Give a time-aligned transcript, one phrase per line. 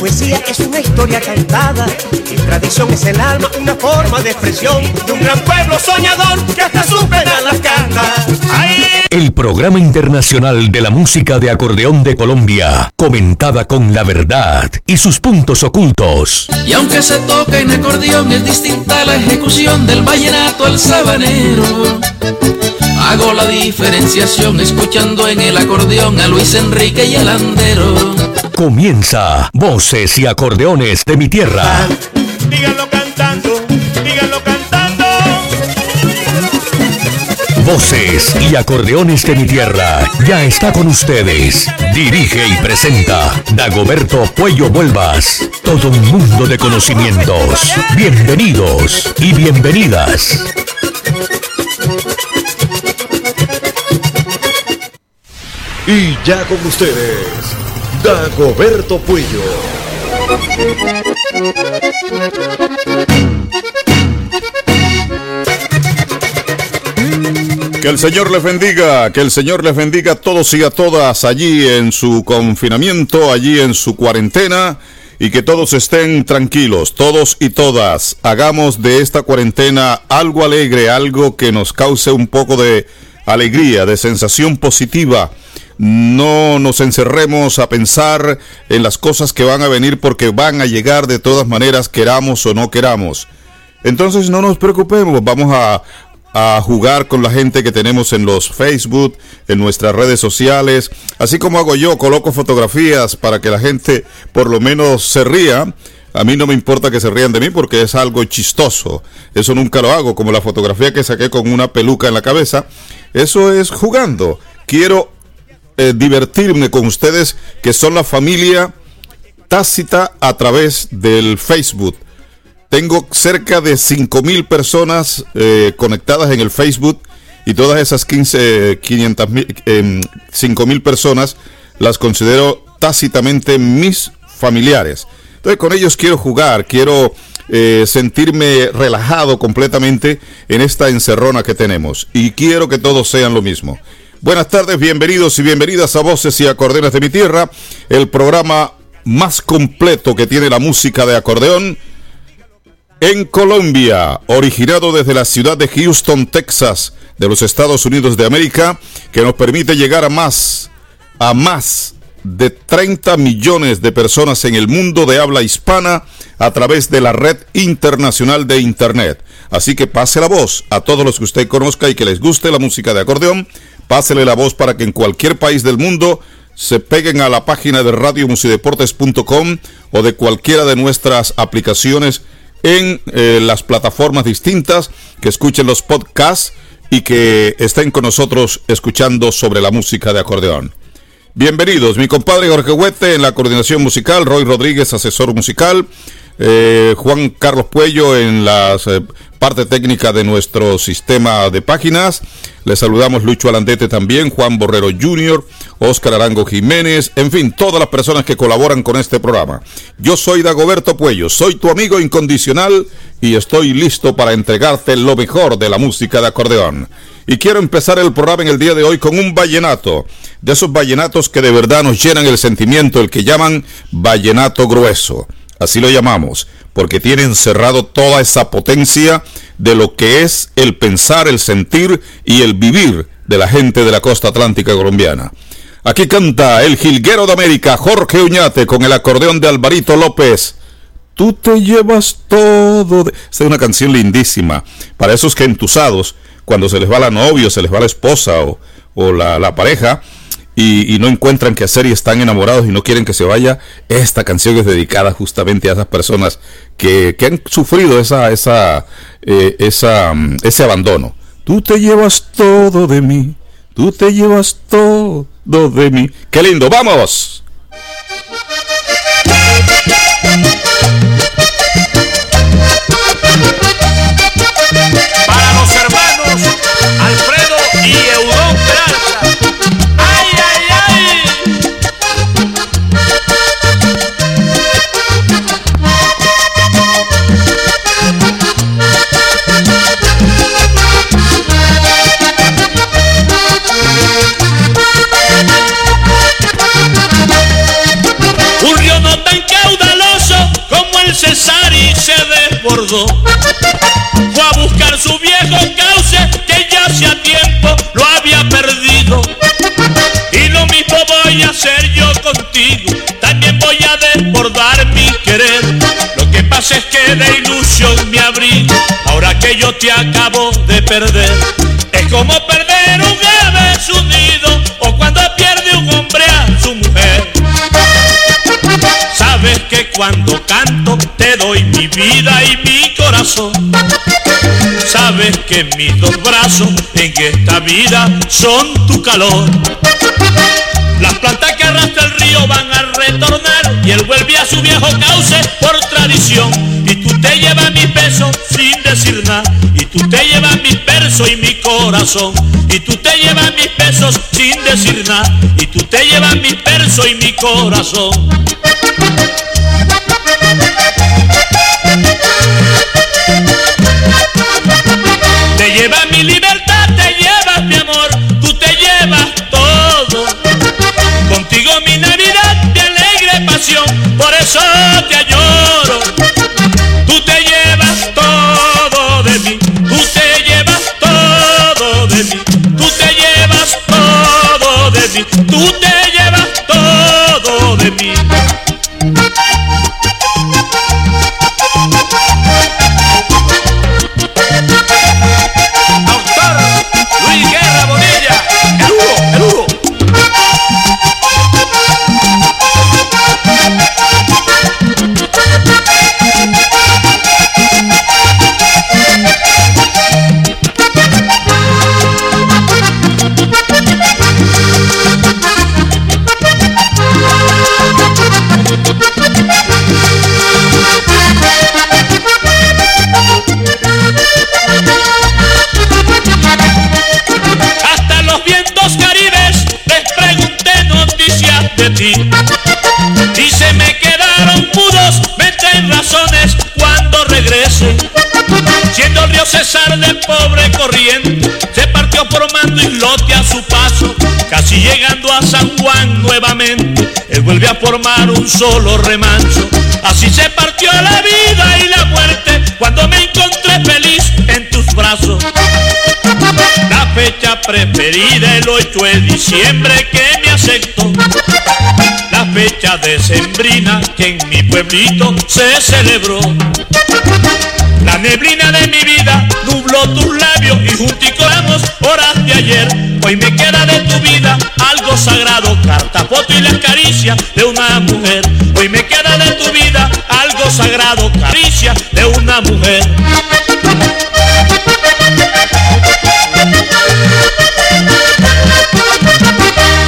[0.00, 1.86] poesía es una historia cantada.
[2.30, 6.62] Y tradición es el alma, una forma de expresión de un gran pueblo soñador que
[6.62, 7.69] hasta su pena las.
[9.10, 14.98] El programa internacional de la música de acordeón de Colombia, comentada con la verdad y
[14.98, 16.46] sus puntos ocultos.
[16.64, 21.98] Y aunque se toca en acordeón, es distinta la ejecución del vallenato al sabanero.
[23.00, 28.14] Hago la diferenciación escuchando en el acordeón a Luis Enrique y el andero.
[28.54, 31.88] Comienza Voces y Acordeones de mi tierra.
[32.48, 33.60] Díganlo cantando,
[34.04, 34.59] díganlo cantando.
[37.72, 40.00] Voces y Acordeones de mi tierra.
[40.26, 41.68] Ya está con ustedes.
[41.94, 45.48] Dirige y presenta Dagoberto Puello Vuelvas.
[45.62, 47.74] Todo un mundo de conocimientos.
[47.94, 50.44] Bienvenidos y bienvenidas.
[55.86, 57.24] Y ya con ustedes,
[58.02, 59.44] Dagoberto Puello.
[67.80, 71.24] Que el Señor les bendiga, que el Señor les bendiga a todos y a todas
[71.24, 74.78] allí en su confinamiento, allí en su cuarentena
[75.18, 78.18] y que todos estén tranquilos, todos y todas.
[78.22, 82.86] Hagamos de esta cuarentena algo alegre, algo que nos cause un poco de
[83.24, 85.30] alegría, de sensación positiva.
[85.78, 90.66] No nos encerremos a pensar en las cosas que van a venir porque van a
[90.66, 93.26] llegar de todas maneras, queramos o no queramos.
[93.82, 95.82] Entonces no nos preocupemos, vamos a,
[96.32, 99.16] a jugar con la gente que tenemos en los Facebook,
[99.48, 104.48] en nuestras redes sociales, así como hago yo, coloco fotografías para que la gente por
[104.48, 105.74] lo menos se ría.
[106.12, 109.02] A mí no me importa que se rían de mí porque es algo chistoso.
[109.34, 112.66] Eso nunca lo hago, como la fotografía que saqué con una peluca en la cabeza.
[113.12, 114.40] Eso es jugando.
[114.66, 115.12] Quiero
[115.76, 118.74] eh, divertirme con ustedes que son la familia
[119.48, 121.96] tácita a través del Facebook.
[122.70, 127.02] Tengo cerca de 5.000 personas eh, conectadas en el Facebook
[127.44, 130.00] y todas esas 15, 500 mil, eh,
[130.32, 131.36] 5.000 personas
[131.80, 135.08] las considero tácitamente mis familiares.
[135.34, 137.12] Entonces con ellos quiero jugar, quiero
[137.48, 143.42] eh, sentirme relajado completamente en esta encerrona que tenemos y quiero que todos sean lo
[143.42, 143.80] mismo.
[144.20, 147.50] Buenas tardes, bienvenidos y bienvenidas a Voces y Acordeones de mi Tierra,
[147.88, 151.76] el programa más completo que tiene la música de acordeón
[153.00, 158.78] en Colombia, originado desde la ciudad de Houston, Texas, de los Estados Unidos de América,
[159.10, 160.70] que nos permite llegar a más,
[161.18, 166.04] a más de 30 millones de personas en el mundo de habla hispana
[166.38, 169.22] a través de la red internacional de Internet.
[169.50, 172.50] Así que pase la voz a todos los que usted conozca y que les guste
[172.50, 173.48] la música de acordeón,
[173.88, 176.20] pásele la voz para que en cualquier país del mundo
[176.54, 179.58] se peguen a la página de radiomusideportes.com
[179.92, 182.22] o de cualquiera de nuestras aplicaciones
[182.62, 184.90] en eh, las plataformas distintas,
[185.20, 186.52] que escuchen los podcasts
[186.90, 190.74] y que estén con nosotros escuchando sobre la música de acordeón.
[191.34, 195.86] Bienvenidos, mi compadre Jorge Huete en la coordinación musical, Roy Rodríguez, asesor musical,
[196.42, 199.00] eh, Juan Carlos Puello en la eh,
[199.38, 202.22] parte técnica de nuestro sistema de páginas.
[202.64, 205.46] Les saludamos Lucho Alandete también, Juan Borrero Jr.,
[205.78, 209.62] Óscar Arango Jiménez, en fin, todas las personas que colaboran con este programa.
[209.98, 212.86] Yo soy Dagoberto Puello, soy tu amigo incondicional
[213.20, 216.88] y estoy listo para entregarte lo mejor de la música de acordeón.
[217.26, 220.06] Y quiero empezar el programa en el día de hoy con un vallenato,
[220.40, 225.28] de esos vallenatos que de verdad nos llenan el sentimiento, el que llaman vallenato grueso.
[225.60, 229.22] Así lo llamamos, porque tiene encerrado toda esa potencia
[229.58, 233.90] de lo que es el pensar, el sentir y el vivir de la gente de
[233.92, 235.30] la costa atlántica colombiana.
[235.84, 240.56] Aquí canta el jilguero de América, Jorge Uñate, con el acordeón de Alvarito López.
[241.14, 243.04] Tú te llevas todo.
[243.04, 243.12] De...
[243.30, 244.64] Esta es una canción lindísima
[244.96, 246.14] para esos que entusados,
[246.46, 248.58] cuando se les va la novia, se les va la esposa o,
[248.94, 250.02] o la, la pareja,
[250.56, 253.58] y, y, no encuentran qué hacer y están enamorados y no quieren que se vaya,
[253.88, 256.40] esta canción es dedicada justamente a esas personas
[256.76, 258.86] que, que han sufrido esa, esa,
[259.22, 261.14] eh, esa, um, ese abandono.
[261.44, 263.34] Tú te llevas todo de mí,
[263.74, 266.10] tú te llevas todo de mí.
[266.30, 266.68] ¡Qué lindo!
[266.68, 267.44] ¡Vamos!
[299.46, 303.06] caudaloso como el César y se desbordó.
[304.32, 309.22] Fue a buscar su viejo cauce que ya hacía tiempo lo había perdido.
[310.32, 315.64] Y lo mismo voy a hacer yo contigo, también voy a desbordar mi querer.
[316.16, 318.66] Lo que pasa es que de ilusión me abrí,
[319.06, 321.30] ahora que yo te acabo de perder.
[321.92, 323.18] Es como perder un
[330.00, 333.52] cuando canto te doy mi vida y mi corazón.
[334.90, 339.44] Sabes que mis dos brazos en esta vida son tu calor.
[341.02, 344.86] Las plantas que arrastra el río van a retornar y él vuelve a su viejo
[344.98, 346.50] cauce por tradición.
[346.86, 349.42] Y tú te llevas mi peso sin decir nada.
[349.74, 350.49] Y tú te llevas
[351.26, 352.32] y mi corazón.
[352.68, 355.38] Y tú te llevas mis pesos sin decir nada.
[355.56, 358.10] Y tú te llevas mi verso y mi corazón.
[365.56, 368.08] Te llevas mi libertad, te llevas mi amor,
[368.40, 370.26] tú te llevas todo.
[371.28, 373.84] Contigo mi Navidad, mi alegre pasión,
[374.16, 374.60] por eso
[375.08, 375.29] te añoro.
[442.80, 444.14] Formando islote a su paso.
[444.48, 449.68] Casi llegando a San Juan nuevamente, él vuelve a formar un solo remanso.
[450.02, 455.42] Así se partió la vida y la muerte cuando me encontré feliz en tus brazos.
[456.90, 461.12] La fecha preferida el 8 de diciembre que me aceptó.
[462.32, 466.40] La fecha decembrina que en mi pueblito se celebró.
[468.04, 472.88] La neblina de mi vida nubló tus labios y junticamos horas de ayer.
[473.24, 474.58] Hoy me queda de tu vida
[474.90, 478.42] algo sagrado, carta, foto y las caricias de una mujer.
[478.76, 483.02] Hoy me queda de tu vida algo sagrado, caricia de una mujer.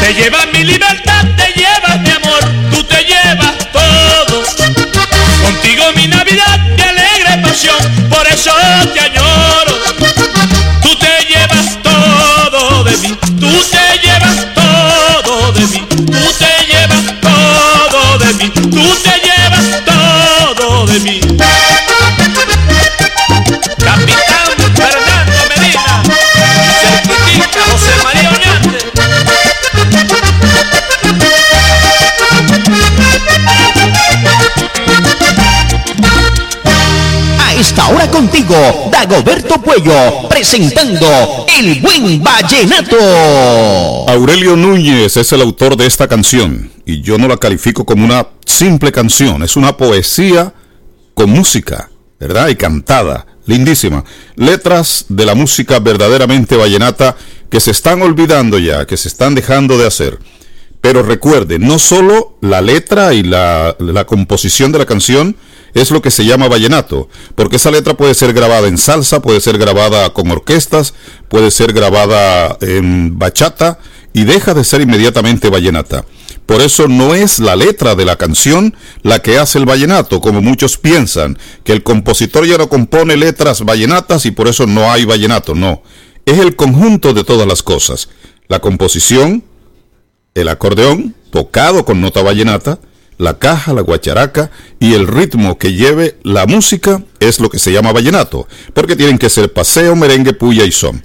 [0.01, 1.02] Te llevas mi libertad,
[8.45, 9.22] por eso te añoro.
[37.63, 38.57] Esta hora contigo,
[38.91, 42.97] Dagoberto Puello, presentando El Buen Vallenato.
[44.09, 48.27] Aurelio Núñez es el autor de esta canción y yo no la califico como una
[48.45, 50.53] simple canción, es una poesía
[51.15, 51.89] con música,
[52.19, 52.49] ¿verdad?
[52.49, 54.03] Y cantada, lindísima.
[54.35, 57.15] Letras de la música verdaderamente vallenata
[57.49, 60.19] que se están olvidando ya, que se están dejando de hacer.
[60.81, 65.37] Pero recuerde, no solo la letra y la, la composición de la canción
[65.75, 69.41] es lo que se llama vallenato, porque esa letra puede ser grabada en salsa, puede
[69.41, 70.95] ser grabada con orquestas,
[71.29, 73.79] puede ser grabada en bachata
[74.13, 76.05] y deja de ser inmediatamente vallenata.
[76.47, 80.43] Por eso no es la letra de la canción la que hace el vallenato, como
[80.43, 85.05] muchos piensan, que el compositor ya no compone letras vallenatas y por eso no hay
[85.05, 85.83] vallenato, no.
[86.27, 88.09] Es el conjunto de todas las cosas.
[88.49, 89.45] La composición,
[90.35, 92.79] el acordeón, tocado con nota vallenata,
[93.19, 94.51] la caja, la guacharaca
[94.81, 99.19] y el ritmo que lleve la música es lo que se llama vallenato, porque tienen
[99.19, 101.03] que ser paseo, merengue, puya y son.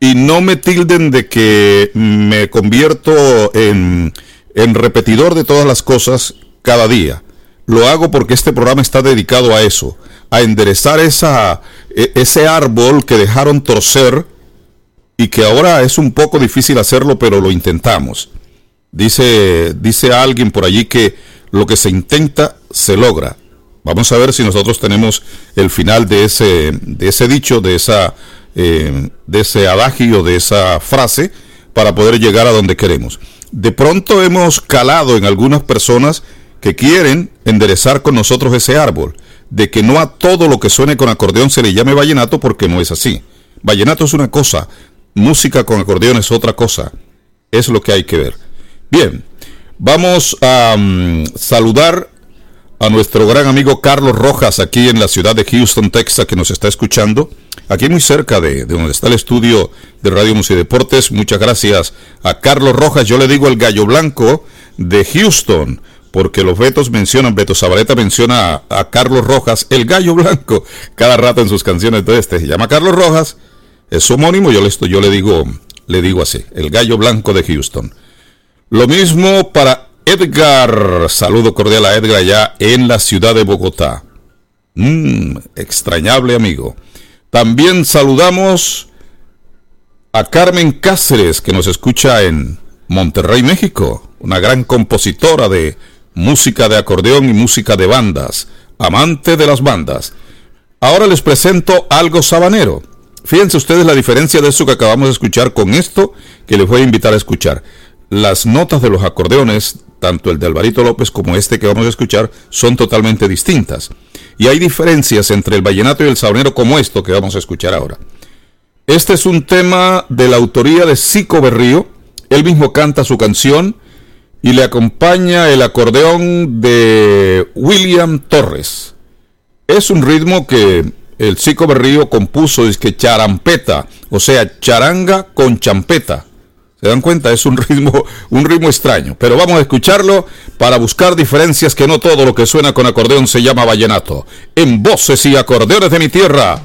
[0.00, 4.12] Y no me tilden de que me convierto en,
[4.54, 7.22] en repetidor de todas las cosas cada día.
[7.66, 9.96] Lo hago porque este programa está dedicado a eso,
[10.30, 11.60] a enderezar esa,
[11.94, 14.26] e- ese árbol que dejaron torcer
[15.16, 18.30] y que ahora es un poco difícil hacerlo, pero lo intentamos.
[18.92, 21.16] Dice, dice alguien por allí que
[21.50, 23.36] lo que se intenta se logra.
[23.84, 25.22] Vamos a ver si nosotros tenemos
[25.56, 28.14] el final de ese, de ese dicho, de esa,
[28.54, 31.32] eh, de ese adagio, de esa frase,
[31.72, 33.18] para poder llegar a donde queremos.
[33.50, 36.22] De pronto hemos calado en algunas personas
[36.60, 39.16] que quieren enderezar con nosotros ese árbol,
[39.50, 42.68] de que no a todo lo que suene con acordeón se le llame vallenato porque
[42.68, 43.22] no es así.
[43.62, 44.68] Vallenato es una cosa,
[45.14, 46.92] música con acordeón es otra cosa.
[47.50, 48.34] Es lo que hay que ver.
[48.92, 49.24] Bien,
[49.78, 52.10] vamos a mm, saludar
[52.78, 56.50] a nuestro gran amigo Carlos Rojas aquí en la ciudad de Houston, Texas, que nos
[56.50, 57.30] está escuchando.
[57.68, 59.70] Aquí muy cerca de, de donde está el estudio
[60.02, 61.10] de Radio Música y Deportes.
[61.10, 63.06] Muchas gracias a Carlos Rojas.
[63.06, 64.44] Yo le digo el gallo blanco
[64.76, 65.80] de Houston,
[66.10, 70.64] porque los Betos mencionan, Beto Zabaleta menciona a, Carlos Rojas, el gallo blanco,
[70.96, 72.00] cada rato en sus canciones.
[72.00, 73.38] Entonces este se llama Carlos Rojas,
[73.90, 75.44] es homónimo, yo le, estoy- yo le digo,
[75.86, 77.94] le digo así, el gallo blanco de Houston.
[78.72, 81.04] Lo mismo para Edgar.
[81.10, 84.02] Saludo cordial a Edgar allá en la ciudad de Bogotá.
[84.74, 86.74] Mm, extrañable amigo.
[87.28, 88.88] También saludamos
[90.14, 94.10] a Carmen Cáceres, que nos escucha en Monterrey, México.
[94.20, 95.76] Una gran compositora de
[96.14, 98.48] música de acordeón y música de bandas.
[98.78, 100.14] Amante de las bandas.
[100.80, 102.82] Ahora les presento algo sabanero.
[103.24, 106.14] Fíjense ustedes la diferencia de eso que acabamos de escuchar con esto
[106.46, 107.62] que les voy a invitar a escuchar.
[108.12, 111.88] Las notas de los acordeones, tanto el de Alvarito López como este que vamos a
[111.88, 113.88] escuchar, son totalmente distintas.
[114.36, 117.72] Y hay diferencias entre el vallenato y el sabanero como esto que vamos a escuchar
[117.72, 117.96] ahora.
[118.86, 121.88] Este es un tema de la autoría de Cico Berrío.
[122.28, 123.76] Él mismo canta su canción
[124.42, 128.94] y le acompaña el acordeón de William Torres.
[129.66, 130.84] Es un ritmo que
[131.16, 136.26] el Cico Berrío compuso, es que charampeta, o sea, charanga con champeta.
[136.82, 137.32] ¿Se dan cuenta?
[137.32, 139.14] Es un ritmo, un ritmo extraño.
[139.16, 140.26] Pero vamos a escucharlo
[140.58, 144.26] para buscar diferencias que no todo lo que suena con acordeón se llama vallenato.
[144.56, 146.60] En voces y acordeones de mi tierra.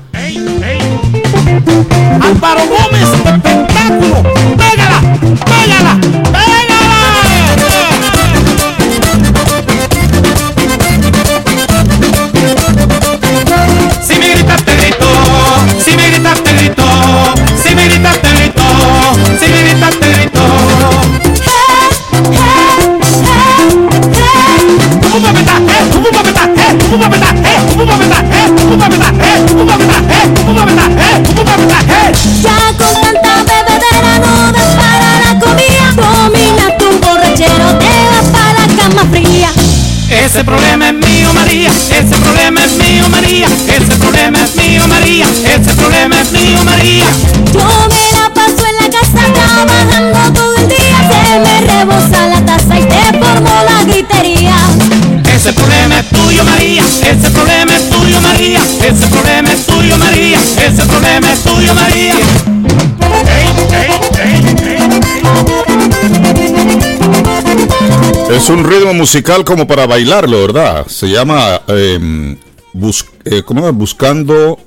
[68.93, 70.87] Musical como para bailarlo, ¿verdad?
[70.87, 72.37] Se llama eh,
[72.73, 73.41] bus- eh.
[73.73, 74.59] Buscando...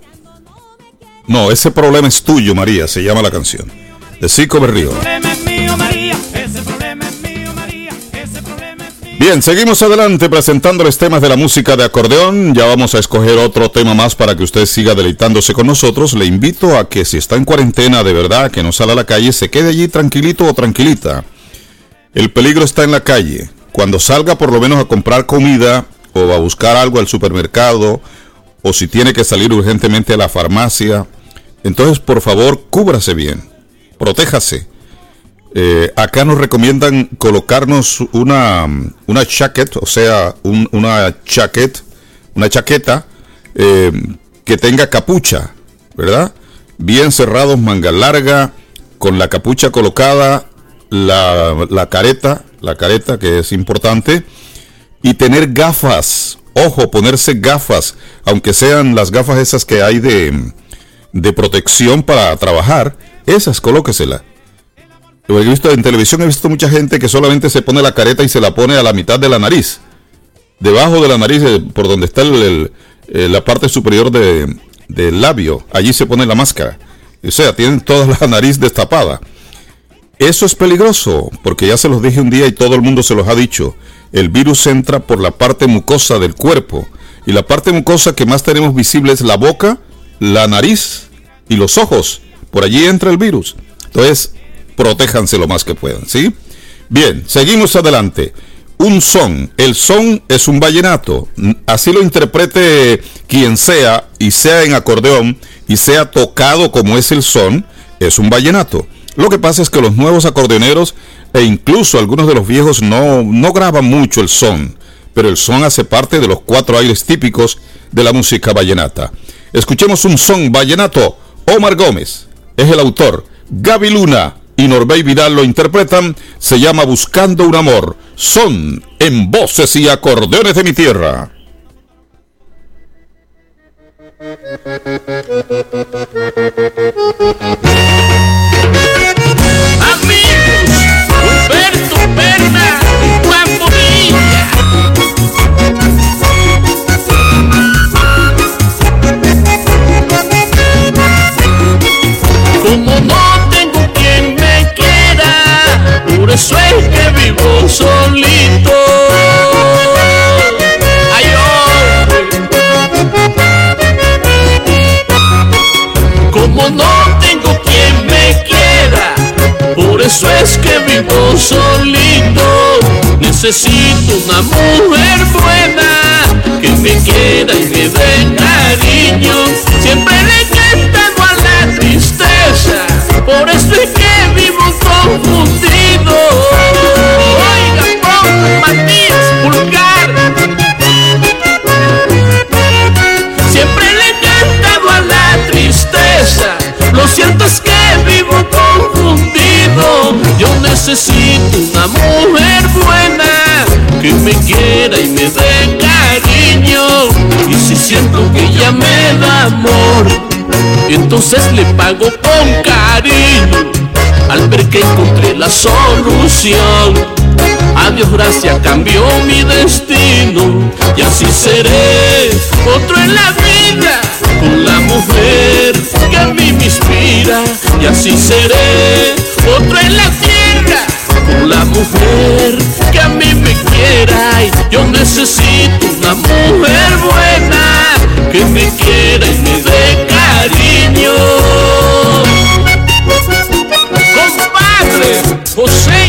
[1.26, 3.70] No, ese problema es tuyo, María, se llama la canción.
[4.20, 4.90] De Cico Berrío.
[9.18, 12.54] Bien, seguimos adelante presentándoles temas de la música de acordeón.
[12.54, 16.14] Ya vamos a escoger otro tema más para que usted siga deleitándose con nosotros.
[16.14, 19.04] Le invito a que si está en cuarentena de verdad, que no salga a la
[19.04, 21.24] calle, se quede allí tranquilito o tranquilita.
[22.14, 23.50] El peligro está en la calle.
[23.72, 28.00] Cuando salga por lo menos a comprar comida o a buscar algo al supermercado
[28.62, 31.06] o si tiene que salir urgentemente a la farmacia,
[31.62, 33.42] entonces por favor cúbrase bien,
[33.98, 34.66] protéjase.
[35.54, 38.66] Eh, acá nos recomiendan colocarnos una,
[39.06, 41.14] una chaquet, o sea, un- una
[42.34, 43.06] una chaqueta
[43.56, 43.90] eh,
[44.44, 45.52] que tenga capucha,
[45.96, 46.32] ¿verdad?
[46.78, 48.52] Bien cerrados, manga larga,
[48.98, 50.46] con la capucha colocada,
[50.88, 54.24] la, la careta, la careta que es importante,
[55.02, 56.38] y tener gafas.
[56.54, 60.52] Ojo, ponerse gafas, aunque sean las gafas esas que hay de,
[61.12, 64.22] de protección para trabajar, esas colóqueselas.
[65.28, 68.24] Lo he visto en televisión, he visto mucha gente que solamente se pone la careta
[68.24, 69.78] y se la pone a la mitad de la nariz.
[70.58, 72.72] Debajo de la nariz, eh, por donde está el-
[73.08, 74.56] eh, la parte superior de-
[74.88, 76.78] del labio, allí se pone la máscara.
[77.26, 79.20] O sea, tienen toda la nariz destapada.
[80.20, 83.14] Eso es peligroso, porque ya se los dije un día y todo el mundo se
[83.14, 83.74] los ha dicho.
[84.12, 86.86] El virus entra por la parte mucosa del cuerpo.
[87.24, 89.78] Y la parte mucosa que más tenemos visible es la boca,
[90.18, 91.08] la nariz
[91.48, 92.20] y los ojos.
[92.50, 93.56] Por allí entra el virus.
[93.86, 94.34] Entonces,
[94.76, 96.34] protéjanse lo más que puedan, ¿sí?
[96.90, 98.34] Bien, seguimos adelante.
[98.76, 101.28] Un son, el son es un vallenato,
[101.66, 107.22] así lo interprete quien sea y sea en acordeón y sea tocado como es el
[107.22, 107.66] son,
[108.00, 108.86] es un vallenato.
[109.16, 110.94] Lo que pasa es que los nuevos acordeoneros
[111.32, 114.76] e incluso algunos de los viejos no, no graban mucho el son,
[115.14, 117.58] pero el son hace parte de los cuatro aires típicos
[117.92, 119.12] de la música vallenata.
[119.52, 121.16] Escuchemos un son vallenato.
[121.56, 123.24] Omar Gómez es el autor.
[123.50, 126.16] Gaby Luna y Norbey Vidal lo interpretan.
[126.38, 127.96] Se llama Buscando un amor.
[128.14, 131.32] Son en voces y acordeones de mi tierra.
[173.42, 179.34] Necesito una mujer buena que me quiera y me dé cariño.
[179.80, 182.86] Siempre le he cantado a la tristeza,
[183.24, 183.69] por eso
[200.90, 203.64] necesito una mujer buena
[204.02, 206.82] que me quiera y me dé cariño.
[207.48, 210.08] Y si siento que ella me da amor,
[210.88, 213.70] entonces le pago con cariño.
[214.30, 216.94] Al ver que encontré la solución,
[217.76, 222.30] adiós gracias cambió mi destino y así seré
[222.76, 224.00] otro en la vida
[224.40, 225.72] con la mujer
[226.10, 227.44] que a mí me inspira
[227.80, 229.14] y así seré
[229.56, 230.29] otro en la tierra
[231.46, 232.58] la mujer
[232.92, 239.38] que a mí me quiera y yo necesito una mujer buena que me quiera y
[239.38, 241.12] me dé cariño.
[244.14, 245.22] Compadre
[245.54, 245.99] José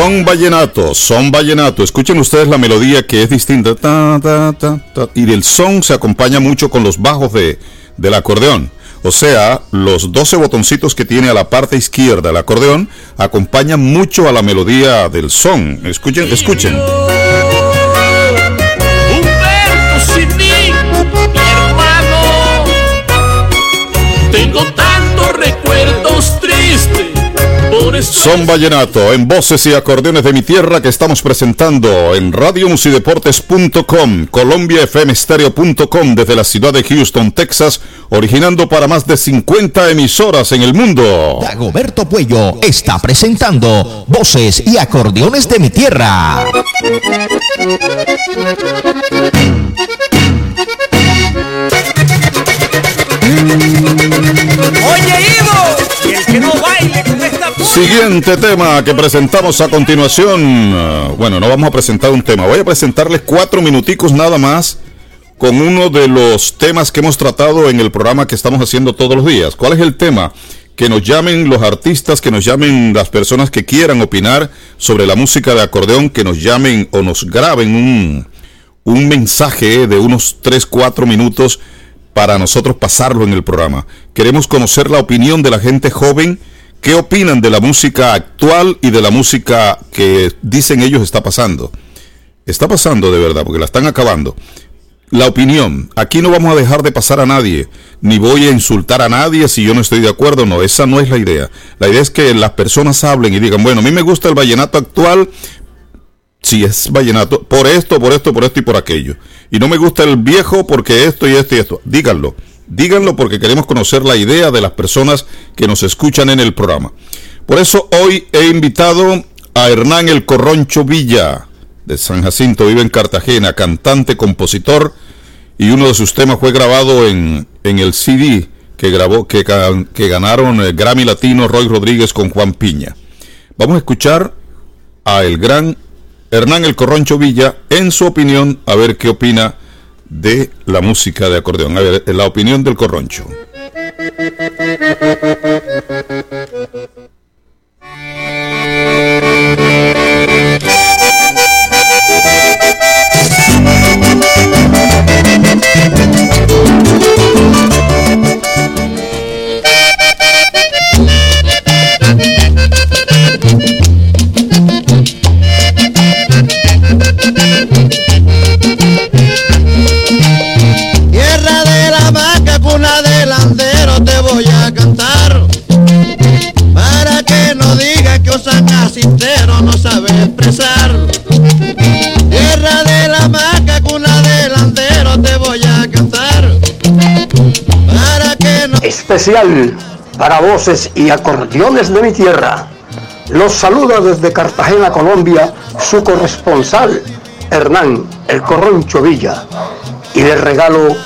[0.00, 1.82] son vallenato, son vallenato.
[1.82, 3.74] Escuchen ustedes la melodía que es distinta.
[3.74, 7.58] Ta, ta, ta, ta, y el son se acompaña mucho con los bajos de,
[7.98, 8.70] del acordeón.
[9.02, 14.26] O sea, los 12 botoncitos que tiene a la parte izquierda el acordeón acompañan mucho
[14.26, 15.82] a la melodía del son.
[15.84, 16.78] Escuchen, escuchen.
[24.32, 27.09] Tengo tantos recuerdos tristes.
[28.02, 36.14] Son Vallenato en voces y acordeones de mi tierra que estamos presentando en radiomusideportes.com, colombiafmstereo.com
[36.14, 41.38] desde la ciudad de Houston, Texas, originando para más de 50 emisoras en el mundo.
[41.42, 46.44] Dagoberto Puello está presentando Voces y Acordeones de mi Tierra.
[54.92, 57.02] Oye, Ivo, y el que no baile
[57.72, 61.16] Siguiente tema que presentamos a continuación.
[61.16, 62.44] Bueno, no vamos a presentar un tema.
[62.44, 64.80] Voy a presentarles cuatro minuticos nada más
[65.38, 69.14] con uno de los temas que hemos tratado en el programa que estamos haciendo todos
[69.14, 69.54] los días.
[69.54, 70.32] ¿Cuál es el tema?
[70.74, 75.14] Que nos llamen los artistas, que nos llamen las personas que quieran opinar sobre la
[75.14, 78.26] música de acordeón, que nos llamen o nos graben un,
[78.82, 81.60] un mensaje de unos 3, 4 minutos
[82.14, 83.86] para nosotros pasarlo en el programa.
[84.12, 86.40] Queremos conocer la opinión de la gente joven.
[86.80, 91.70] ¿Qué opinan de la música actual y de la música que dicen ellos está pasando?
[92.46, 94.34] Está pasando de verdad, porque la están acabando.
[95.10, 97.68] La opinión, aquí no vamos a dejar de pasar a nadie,
[98.00, 101.00] ni voy a insultar a nadie si yo no estoy de acuerdo, no, esa no
[101.00, 101.50] es la idea.
[101.78, 104.34] La idea es que las personas hablen y digan, bueno, a mí me gusta el
[104.34, 105.28] vallenato actual,
[106.40, 109.16] si es vallenato, por esto, por esto, por esto y por aquello.
[109.50, 111.80] Y no me gusta el viejo porque esto y esto y esto.
[111.84, 112.34] Díganlo.
[112.70, 116.92] Díganlo porque queremos conocer la idea de las personas que nos escuchan en el programa.
[117.44, 121.46] Por eso hoy he invitado a Hernán El Corroncho Villa,
[121.84, 124.94] de San Jacinto, vive en Cartagena, cantante, compositor,
[125.58, 129.44] y uno de sus temas fue grabado en, en el CD que grabó, que,
[129.92, 132.96] que ganaron el Grammy Latino Roy Rodríguez con Juan Piña.
[133.58, 134.32] Vamos a escuchar
[135.04, 135.76] a el gran
[136.30, 139.56] Hernán El Corroncho Villa en su opinión, a ver qué opina
[140.10, 141.78] de la música de acordeón.
[141.78, 143.26] A ver, la opinión del Corroncho.
[188.82, 189.76] Especial
[190.16, 192.68] para voces y acordeones de mi tierra.
[193.30, 197.02] Los saluda desde Cartagena, Colombia, su corresponsal,
[197.50, 199.44] Hernán El Corroncho Villa.
[200.14, 200.96] Y le regalo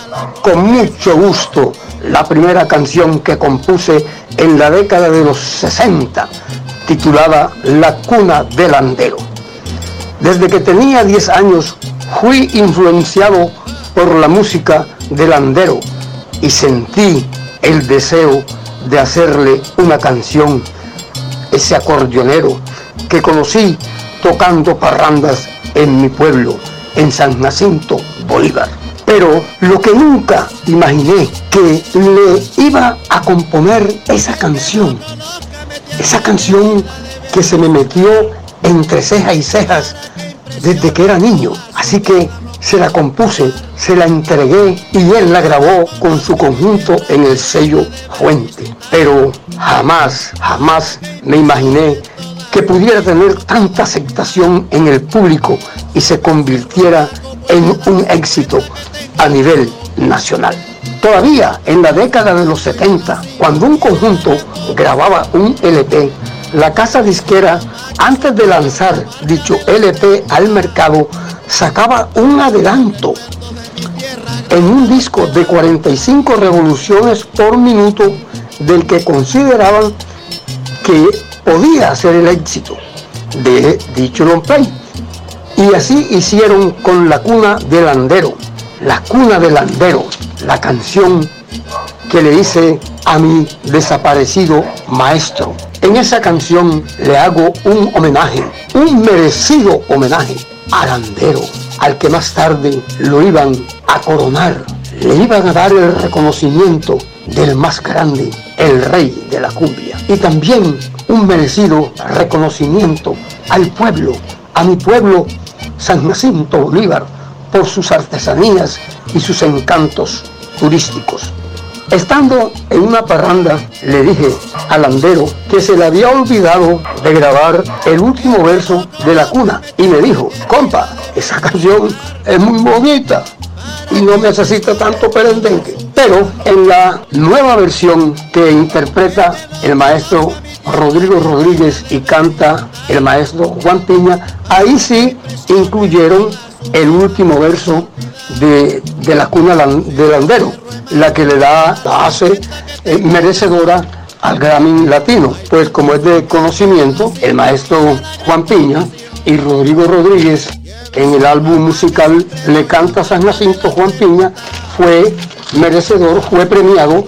[0.42, 4.04] con mucho gusto la primera canción que compuse
[4.36, 6.28] en la década de los 60,
[6.86, 9.16] titulada La cuna del andero.
[10.20, 11.76] Desde que tenía 10 años
[12.20, 13.50] fui influenciado
[13.94, 15.80] por la música del andero
[16.40, 17.26] y sentí
[17.62, 18.44] el deseo
[18.88, 20.62] de hacerle una canción,
[21.52, 22.60] ese acordeonero
[23.08, 23.76] que conocí
[24.22, 26.56] tocando parrandas en mi pueblo,
[26.96, 28.68] en San Jacinto, Bolívar.
[29.04, 34.98] Pero lo que nunca imaginé que le iba a componer esa canción,
[35.98, 36.84] esa canción
[37.32, 38.30] que se me metió
[38.62, 39.96] entre cejas y cejas
[40.62, 41.52] desde que era niño.
[41.74, 42.28] Así que
[42.60, 47.38] se la compuse, se la entregué y él la grabó con su conjunto en el
[47.38, 47.86] sello
[48.18, 48.74] Fuente.
[48.90, 52.00] Pero jamás, jamás me imaginé
[52.50, 55.58] que pudiera tener tanta aceptación en el público
[55.92, 57.08] y se convirtiera
[57.48, 58.60] en un éxito
[59.18, 60.56] a nivel nacional.
[61.00, 64.36] Todavía en la década de los 70, cuando un conjunto
[64.74, 66.10] grababa un LP,
[66.54, 67.60] la casa disquera,
[67.98, 71.08] antes de lanzar dicho LP al mercado,
[71.46, 73.14] sacaba un adelanto
[74.50, 78.12] en un disco de 45 revoluciones por minuto
[78.60, 79.92] del que consideraban
[80.84, 81.08] que
[81.44, 82.76] podía ser el éxito
[83.42, 84.42] de dicho long.
[85.56, 88.34] Y así hicieron con La Cuna del Andero,
[88.80, 90.04] La Cuna del Andero,
[90.46, 91.28] la canción
[92.10, 95.54] que le hice a mi desaparecido maestro.
[95.80, 100.36] En esa canción le hago un homenaje, un merecido homenaje
[100.72, 101.40] al andero,
[101.78, 103.54] al que más tarde lo iban
[103.86, 104.64] a coronar,
[105.00, 109.98] le iban a dar el reconocimiento del más grande, el rey de la cumbia.
[110.08, 110.78] Y también
[111.08, 113.14] un merecido reconocimiento
[113.50, 114.12] al pueblo,
[114.54, 115.26] a mi pueblo
[115.78, 117.04] San Jacinto Bolívar,
[117.52, 118.80] por sus artesanías
[119.14, 120.24] y sus encantos
[120.58, 121.32] turísticos.
[121.90, 124.34] Estando en una parranda, le dije
[124.68, 129.60] al andero que se le había olvidado de grabar el último verso de la cuna
[129.76, 133.24] y me dijo, compa, esa canción es muy bonita
[133.90, 135.76] y no necesita tanto perendengue.
[135.94, 140.32] Pero en la nueva versión que interpreta el maestro
[140.72, 145.16] Rodrigo Rodríguez y canta el maestro Juan Piña, ahí sí
[145.48, 146.30] incluyeron
[146.72, 147.88] el último verso
[148.40, 150.52] de, de la cuna lan- del andero,
[150.90, 152.40] la que le da, la hace
[152.84, 153.84] eh, merecedora
[154.20, 155.34] al Grammy Latino.
[155.50, 158.86] Pues como es de conocimiento, el maestro Juan Piña
[159.24, 160.48] y Rodrigo Rodríguez
[160.94, 164.32] en el álbum musical Le Canta San Jacinto Juan Piña
[164.76, 165.14] fue
[165.58, 167.04] merecedor, fue premiado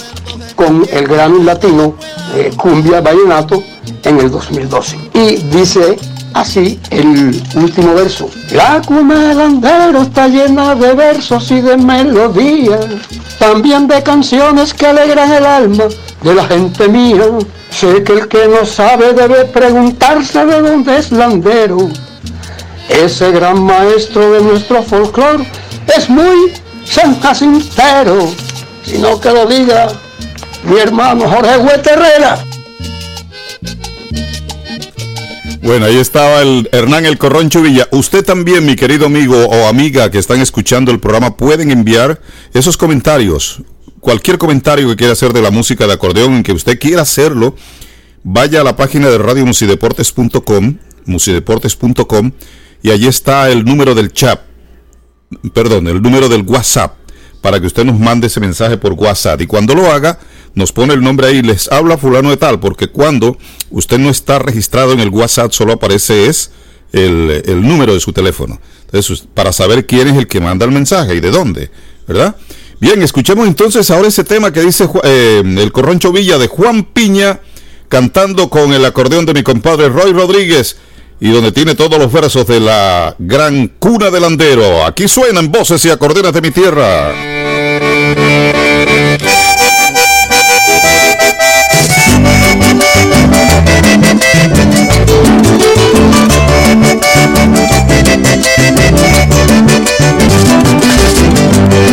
[0.54, 1.94] con el Grammy Latino
[2.34, 3.62] eh, Cumbia Vallenato
[4.02, 4.96] en el 2012.
[5.14, 5.98] Y dice
[6.36, 8.30] así el último verso.
[8.52, 12.86] La cuna del andero está llena de versos y de melodías,
[13.38, 15.84] también de canciones que alegran el alma
[16.22, 17.24] de la gente mía.
[17.70, 21.88] Sé que el que no sabe debe preguntarse de dónde es landero.
[22.88, 25.46] Ese gran maestro de nuestro folclore
[25.96, 26.52] es muy
[26.84, 28.30] San Jacintero,
[28.84, 29.88] sino que lo diga
[30.64, 32.38] mi hermano Jorge Huete Herrera.
[35.66, 37.88] Bueno, ahí estaba el Hernán El Corroncho Villa.
[37.90, 42.20] Usted también, mi querido amigo o amiga que están escuchando el programa, pueden enviar
[42.54, 43.62] esos comentarios.
[43.98, 47.56] cualquier comentario que quiera hacer de la música de acordeón, en que usted quiera hacerlo,
[48.22, 52.30] vaya a la página de Radio Musideportes.com, musideportes.com,
[52.84, 54.40] y allí está el número del chat,
[55.52, 56.94] perdón, el número del WhatsApp,
[57.40, 59.40] para que usted nos mande ese mensaje por WhatsApp.
[59.40, 60.20] Y cuando lo haga,
[60.56, 63.36] nos pone el nombre ahí, les habla fulano de tal, porque cuando
[63.70, 66.50] usted no está registrado en el WhatsApp, solo aparece es
[66.92, 68.58] el, el número de su teléfono.
[68.86, 71.70] Entonces, para saber quién es el que manda el mensaje y de dónde,
[72.08, 72.36] ¿verdad?
[72.80, 77.40] Bien, escuchemos entonces ahora ese tema que dice eh, el Corroncho Villa de Juan Piña,
[77.90, 80.78] cantando con el acordeón de mi compadre Roy Rodríguez,
[81.20, 84.84] y donde tiene todos los versos de la gran cuna delandero.
[84.86, 87.12] Aquí suenan voces y acordeones de mi tierra.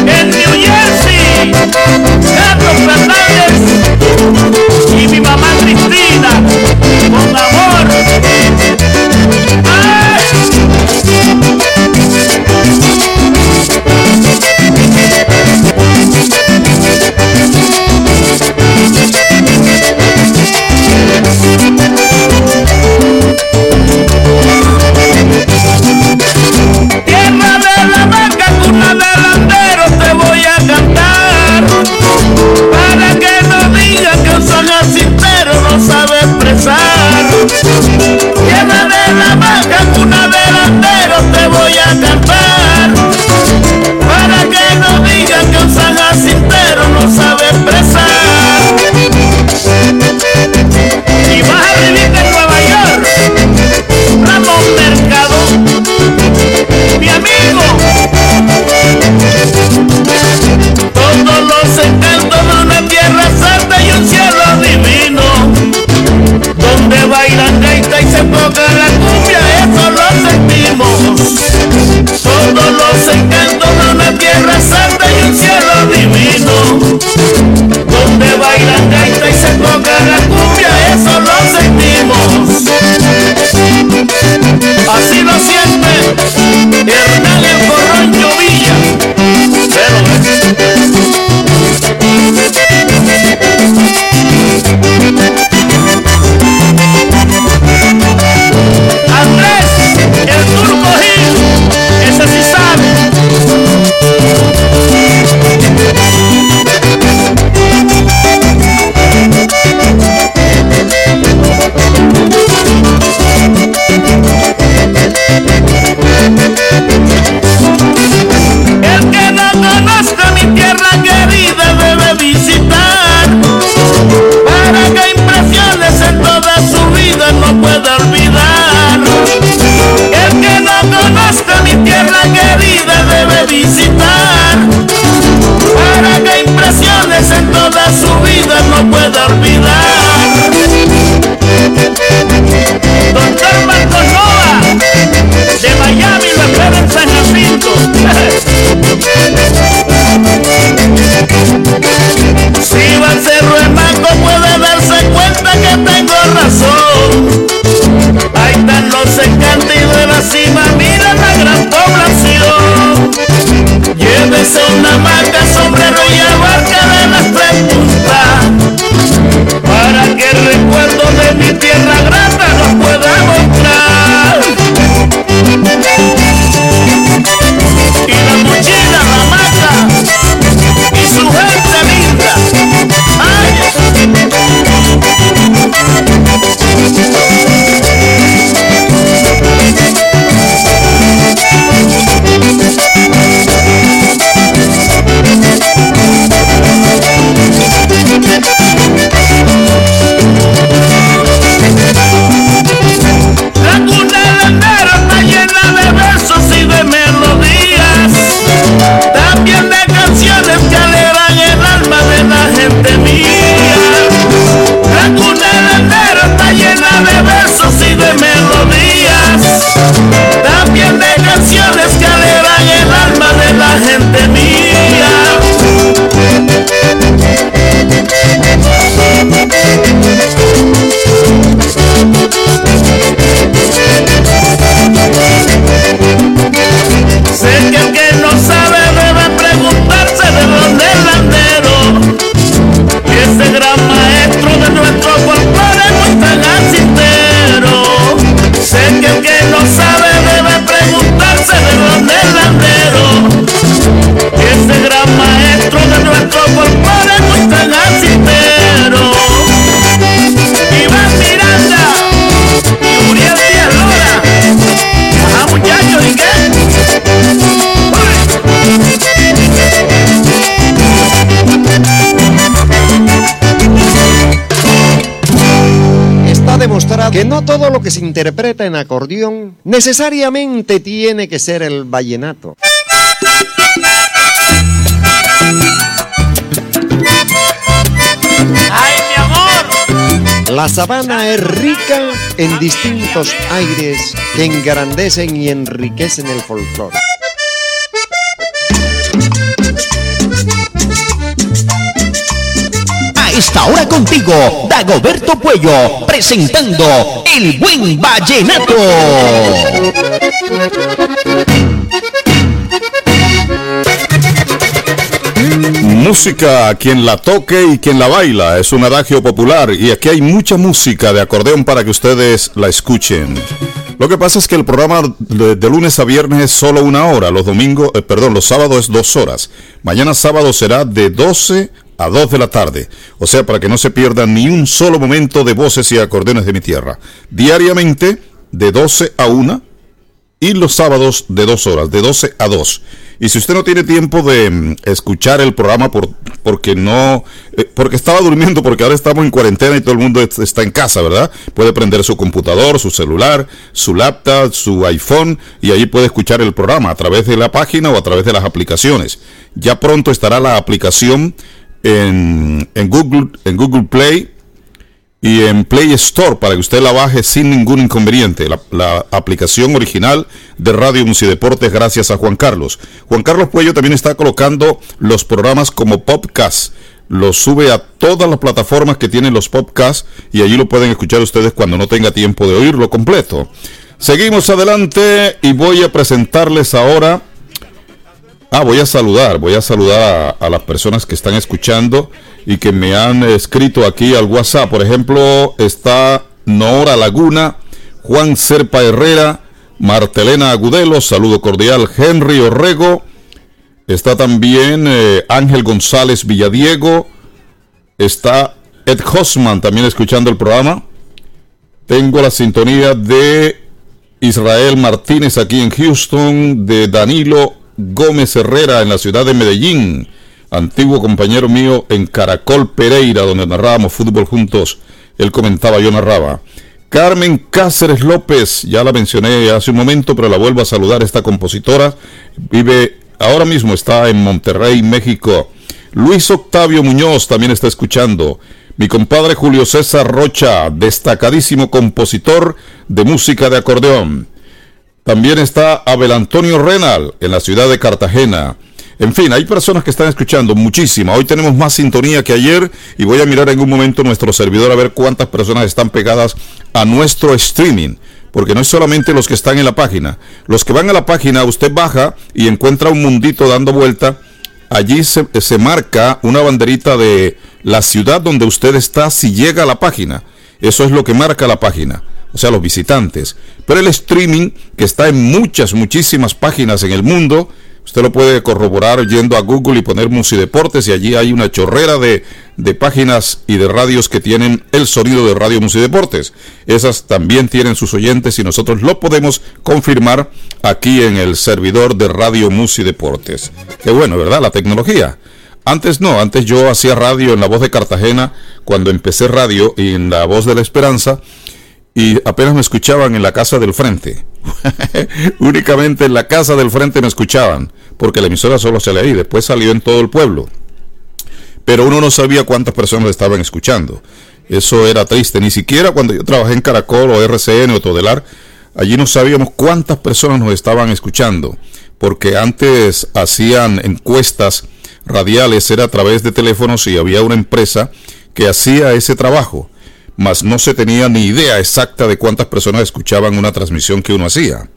[0.07, 1.51] En New Jersey,
[2.33, 3.59] Carlos Fernández
[4.97, 6.31] y mi mamá Cristina,
[7.09, 7.87] con amor.
[37.45, 42.42] Llévame la vaca una delantero, te voy a cantar.
[277.83, 282.55] Que se interpreta en acordeón necesariamente tiene que ser el vallenato.
[288.71, 290.51] ¡Ay, mi amor!
[290.51, 296.97] La sabana es rica en distintos aires que engrandecen y enriquecen el folclore.
[303.33, 308.75] A esta hora contigo, Dagoberto Puello, presentando El Buen Vallenato.
[315.81, 320.21] Música, quien la toque y quien la baila, es un adagio popular y aquí hay
[320.21, 323.35] mucha música de acordeón para que ustedes la escuchen.
[323.97, 327.05] Lo que pasa es que el programa de, de lunes a viernes es solo una
[327.05, 329.49] hora, los domingos, eh, perdón, los sábados es dos horas.
[329.81, 332.89] Mañana sábado será de 12 a 2 de la tarde.
[333.19, 336.45] O sea, para que no se pierdan ni un solo momento de voces y acordeones
[336.45, 336.99] de mi tierra.
[337.29, 339.61] Diariamente de 12 a 1
[340.39, 342.81] y los sábados de 2 horas, de 12 a 2.
[343.19, 346.09] Y si usted no tiene tiempo de mm, escuchar el programa por,
[346.43, 347.23] porque no,
[347.55, 350.61] eh, porque estaba durmiendo, porque ahora estamos en cuarentena y todo el mundo es- está
[350.63, 351.31] en casa, ¿verdad?
[351.53, 356.53] Puede prender su computador, su celular, su laptop, su iPhone y ahí puede escuchar el
[356.53, 359.19] programa a través de la página o a través de las aplicaciones.
[359.55, 361.35] Ya pronto estará la aplicación
[361.83, 364.33] en, en Google, en Google Play
[365.23, 368.49] y en Play Store para que usted la baje sin ningún inconveniente.
[368.71, 372.77] La, aplicación original de Radio Musideportes gracias a Juan Carlos.
[373.07, 376.73] Juan Carlos Puello también está colocando los programas como podcast.
[377.07, 381.21] Los sube a todas las plataformas que tienen los podcasts y allí lo pueden escuchar
[381.21, 383.47] ustedes cuando no tenga tiempo de oírlo completo.
[383.97, 387.21] Seguimos adelante y voy a presentarles ahora
[388.55, 392.11] Ah, voy a saludar, voy a saludar a, las personas que están escuchando
[392.45, 394.69] y que me han escrito aquí al WhatsApp.
[394.69, 397.57] Por ejemplo, está Nora Laguna,
[398.03, 399.39] Juan Serpa Herrera,
[399.79, 403.01] Martelena Agudelo, saludo cordial, Henry Orrego,
[403.87, 407.07] está también eh, Ángel González Villadiego,
[407.97, 408.53] está
[408.85, 410.83] Ed Hosman también escuchando el programa.
[411.87, 413.57] Tengo la sintonía de
[414.19, 420.07] Israel Martínez aquí en Houston, de Danilo Gómez Herrera en la ciudad de Medellín,
[420.51, 424.79] antiguo compañero mío en Caracol Pereira, donde narrábamos fútbol juntos.
[425.17, 426.41] Él comentaba, yo narraba.
[426.89, 431.23] Carmen Cáceres López, ya la mencioné hace un momento, pero la vuelvo a saludar, esta
[431.23, 431.95] compositora.
[432.51, 435.49] Vive, ahora mismo está en Monterrey, México.
[435.93, 438.39] Luis Octavio Muñoz también está escuchando.
[438.77, 442.55] Mi compadre Julio César Rocha, destacadísimo compositor
[442.87, 444.27] de música de acordeón.
[445.03, 448.55] También está Abel Antonio Renal en la ciudad de Cartagena.
[448.99, 451.13] En fin, hay personas que están escuchando muchísima.
[451.13, 454.71] Hoy tenemos más sintonía que ayer y voy a mirar en un momento nuestro servidor
[454.71, 456.35] a ver cuántas personas están pegadas
[456.71, 457.95] a nuestro streaming.
[458.31, 460.19] Porque no es solamente los que están en la página.
[460.47, 464.19] Los que van a la página, usted baja y encuentra un mundito dando vuelta.
[464.69, 469.65] Allí se, se marca una banderita de la ciudad donde usted está si llega a
[469.67, 470.23] la página.
[470.61, 473.35] Eso es lo que marca la página o sea, los visitantes.
[473.65, 477.49] Pero el streaming, que está en muchas, muchísimas páginas en el mundo,
[477.85, 481.97] usted lo puede corroborar yendo a Google y poner Musideportes y allí hay una chorrera
[481.97, 482.23] de,
[482.57, 486.33] de páginas y de radios que tienen el sonido de Radio Musideportes.
[486.65, 490.31] Esas también tienen sus oyentes y nosotros lo podemos confirmar
[490.63, 493.51] aquí en el servidor de Radio Musideportes.
[493.83, 494.41] Qué bueno, ¿verdad?
[494.41, 495.17] La tecnología.
[495.65, 498.33] Antes no, antes yo hacía radio en La Voz de Cartagena,
[498.65, 501.21] cuando empecé radio y en La Voz de la Esperanza,
[501.95, 504.25] y apenas me escuchaban en la casa del frente.
[505.39, 509.45] Únicamente en la casa del frente me escuchaban, porque la emisora solo se ahí, después
[509.45, 510.47] salió en todo el pueblo.
[511.65, 514.01] Pero uno no sabía cuántas personas estaban escuchando.
[514.49, 518.25] Eso era triste, ni siquiera cuando yo trabajé en Caracol o RCN o Todelar,
[518.75, 521.57] allí no sabíamos cuántas personas nos estaban escuchando,
[521.97, 524.65] porque antes hacían encuestas
[525.05, 527.91] radiales, era a través de teléfonos y había una empresa
[528.33, 529.69] que hacía ese trabajo
[530.17, 534.25] mas no se tenía ni idea exacta de cuántas personas escuchaban una transmisión que uno
[534.25, 534.69] hacía.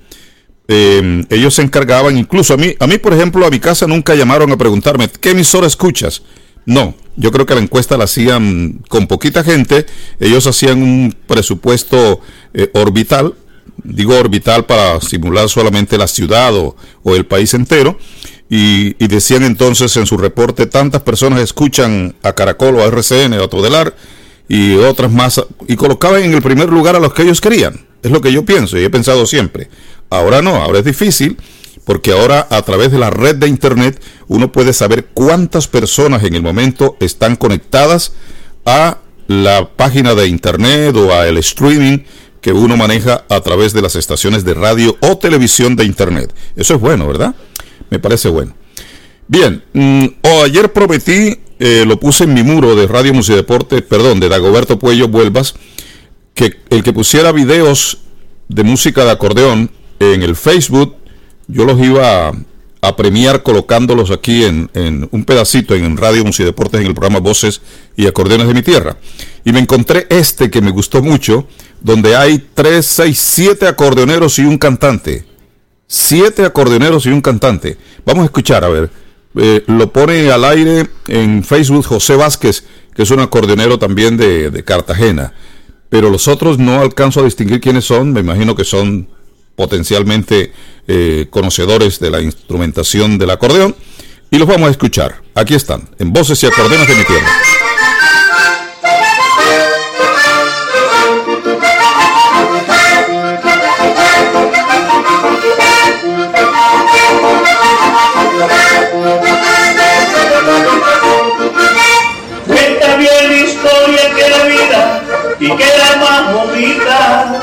[0.68, 4.14] Eh, ellos se encargaban, incluso a mí, a mí por ejemplo, a mi casa nunca
[4.14, 6.22] llamaron a preguntarme, ¿qué emisora escuchas?
[6.64, 9.86] No, yo creo que la encuesta la hacían con poquita gente,
[10.18, 12.20] ellos hacían un presupuesto
[12.52, 13.34] eh, orbital,
[13.84, 16.74] digo orbital para simular solamente la ciudad o,
[17.04, 17.98] o el país entero,
[18.48, 23.34] y, y, decían entonces en su reporte, tantas personas escuchan a Caracol o a RCN
[23.34, 23.96] o a Todelar,
[24.48, 27.86] y otras más, y colocaban en el primer lugar a los que ellos querían.
[28.02, 29.68] Es lo que yo pienso y he pensado siempre.
[30.10, 31.36] Ahora no, ahora es difícil,
[31.84, 36.34] porque ahora a través de la red de Internet uno puede saber cuántas personas en
[36.34, 38.12] el momento están conectadas
[38.64, 41.98] a la página de Internet o al streaming
[42.46, 46.32] que uno maneja a través de las estaciones de radio o televisión de internet.
[46.54, 47.34] Eso es bueno, ¿verdad?
[47.90, 48.54] Me parece bueno.
[49.26, 53.36] Bien, mm, o ayer prometí, eh, lo puse en mi muro de Radio Música y
[53.36, 55.54] Deporte, perdón, de Dagoberto Puello Vuelvas,
[56.34, 57.98] que el que pusiera videos
[58.48, 60.96] de música de acordeón en el Facebook,
[61.48, 66.46] yo los iba a, premiar colocándolos aquí en, en un pedacito en Radio Música y
[66.46, 67.60] Deportes en el programa Voces
[67.96, 68.96] y Acordeones de mi Tierra.
[69.44, 71.48] Y me encontré este que me gustó mucho,
[71.80, 75.24] donde hay tres, seis, siete acordeoneros y un cantante.
[75.88, 77.76] Siete acordeoneros y un cantante.
[78.04, 78.90] Vamos a escuchar, a ver.
[79.36, 82.64] Eh, lo pone al aire en Facebook José Vázquez,
[82.94, 85.34] que es un acordeonero también de, de Cartagena.
[85.88, 88.12] Pero los otros no alcanzo a distinguir quiénes son.
[88.12, 89.08] Me imagino que son
[89.56, 90.52] potencialmente
[90.86, 93.74] eh, conocedores de la instrumentación del acordeón.
[94.30, 95.22] Y los vamos a escuchar.
[95.34, 97.28] Aquí están, en Voces y Acordeones de mi Tierra.
[115.46, 117.40] Y que la más bonita.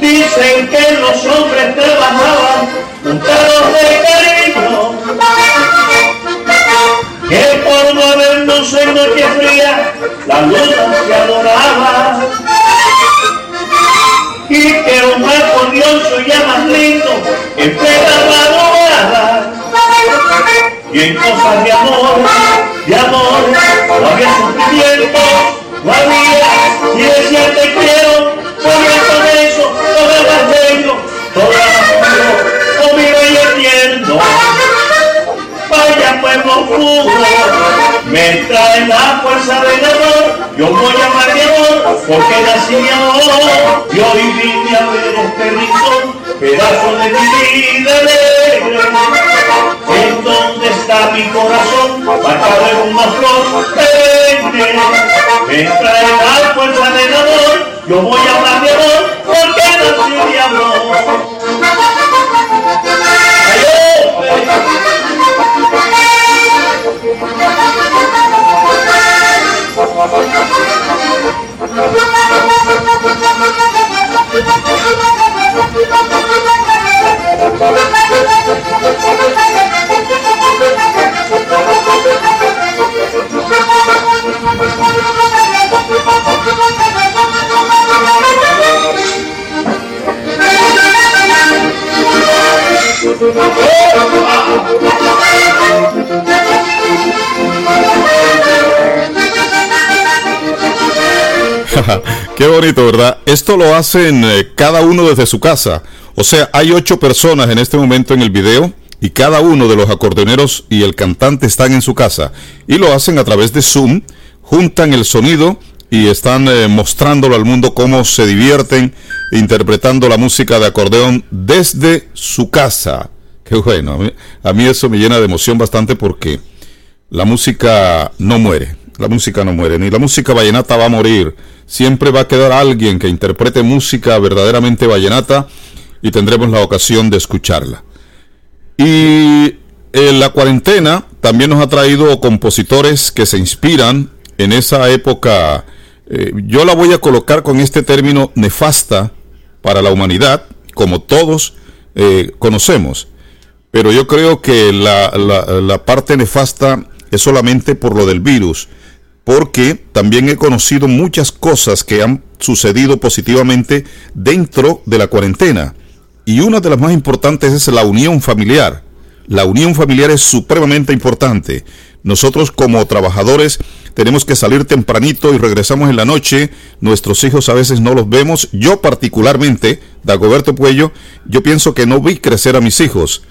[0.00, 2.68] Dicen que los hombres trabajaban
[3.02, 4.80] juntados de cariño.
[7.28, 8.08] Que por no
[8.44, 9.92] luz en noche fría,
[10.26, 12.20] la luna se adoraba.
[14.50, 17.12] Y que un acordeón ya más lindo
[17.56, 19.52] en plena madrugada.
[20.92, 22.18] Y en cosas de amor,
[22.86, 23.40] de amor,
[24.00, 26.52] no había sufrimiento, había,
[26.92, 29.64] si decía te quiero, podía con eso,
[29.94, 30.94] todo más bello,
[31.34, 31.58] todo
[32.00, 32.30] puro,
[32.82, 34.20] conmigo y entiendo.
[35.70, 37.10] Vaya pueblo puro,
[38.06, 40.24] me trae la fuerza del amor,
[40.56, 45.14] yo voy a amar mi amor, porque nací mi amor, y hoy vine a ver
[45.26, 46.04] este rincón,
[46.40, 47.24] pedazo de mi
[47.54, 48.38] vida alegre.
[49.88, 52.04] ¿En dónde está mi corazón?
[52.04, 53.66] Marcado en una flor
[54.38, 55.00] perenne.
[55.46, 56.02] Me trae
[56.42, 57.54] la fuerza del amor.
[57.88, 61.28] Yo voy a hablar de amor porque nací de amor.
[102.36, 103.18] Qué bonito, ¿verdad?
[103.26, 105.82] Esto lo hacen eh, cada uno desde su casa.
[106.16, 109.76] O sea, hay ocho personas en este momento en el video y cada uno de
[109.76, 112.32] los acordeoneros y el cantante están en su casa.
[112.66, 114.02] Y lo hacen a través de Zoom,
[114.48, 115.58] juntan el sonido
[115.90, 118.94] y están eh, mostrándolo al mundo cómo se divierten
[119.30, 123.10] interpretando la música de acordeón desde su casa.
[123.44, 126.40] Qué bueno, a mí, a mí eso me llena de emoción bastante porque
[127.10, 131.36] la música no muere, la música no muere, ni la música vallenata va a morir.
[131.66, 135.46] Siempre va a quedar alguien que interprete música verdaderamente vallenata
[136.00, 137.84] y tendremos la ocasión de escucharla.
[138.78, 139.56] Y
[139.92, 145.64] en la cuarentena también nos ha traído compositores que se inspiran en esa época.
[146.10, 149.12] eh, yo la voy a colocar con este término nefasta
[149.60, 151.54] para la humanidad, como todos
[151.94, 153.08] eh, conocemos.
[153.70, 158.68] Pero yo creo que la, la- la parte nefasta es solamente por lo del virus,
[159.24, 163.84] porque también he conocido muchas cosas que han sucedido positivamente
[164.14, 165.74] dentro de la cuarentena.
[166.24, 168.82] Y una de las más importantes es la unión familiar.
[169.26, 171.64] La unión familiar es supremamente importante.
[172.02, 173.58] Nosotros como trabajadores
[173.98, 176.50] tenemos que salir tempranito y regresamos en la noche.
[176.80, 178.48] Nuestros hijos a veces no los vemos.
[178.52, 180.92] Yo particularmente, Dagoberto Puello,
[181.26, 183.24] yo pienso que no vi crecer a mis hijos.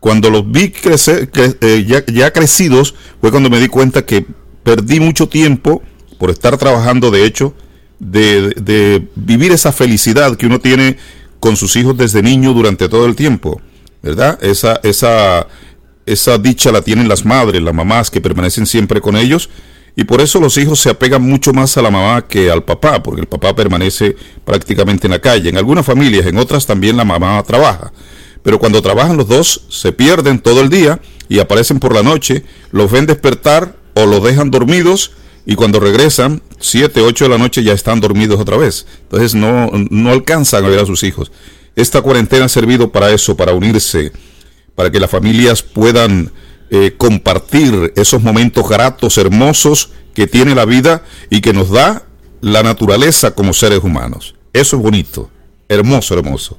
[0.00, 4.26] Cuando los vi crecer, cre- eh, ya, ya crecidos, fue cuando me di cuenta que
[4.64, 5.84] perdí mucho tiempo
[6.18, 7.54] por estar trabajando, de hecho,
[8.00, 10.96] de, de vivir esa felicidad que uno tiene
[11.38, 13.60] con sus hijos desde niño durante todo el tiempo,
[14.02, 14.36] ¿verdad?
[14.42, 15.46] Esa, esa,
[16.06, 19.48] esa dicha la tienen las madres, las mamás que permanecen siempre con ellos.
[19.98, 23.02] Y por eso los hijos se apegan mucho más a la mamá que al papá,
[23.02, 25.48] porque el papá permanece prácticamente en la calle.
[25.48, 27.92] En algunas familias, en otras también la mamá trabaja.
[28.44, 32.44] Pero cuando trabajan los dos, se pierden todo el día y aparecen por la noche,
[32.70, 37.64] los ven despertar o los dejan dormidos y cuando regresan, 7, 8 de la noche
[37.64, 38.86] ya están dormidos otra vez.
[39.02, 41.32] Entonces no, no alcanzan a ver a sus hijos.
[41.74, 44.12] Esta cuarentena ha servido para eso, para unirse,
[44.76, 46.30] para que las familias puedan
[46.70, 52.02] eh, compartir esos momentos gratos, hermosos que tiene la vida y que nos da
[52.40, 54.34] la naturaleza como seres humanos.
[54.52, 55.30] Eso es bonito,
[55.68, 56.58] hermoso, hermoso.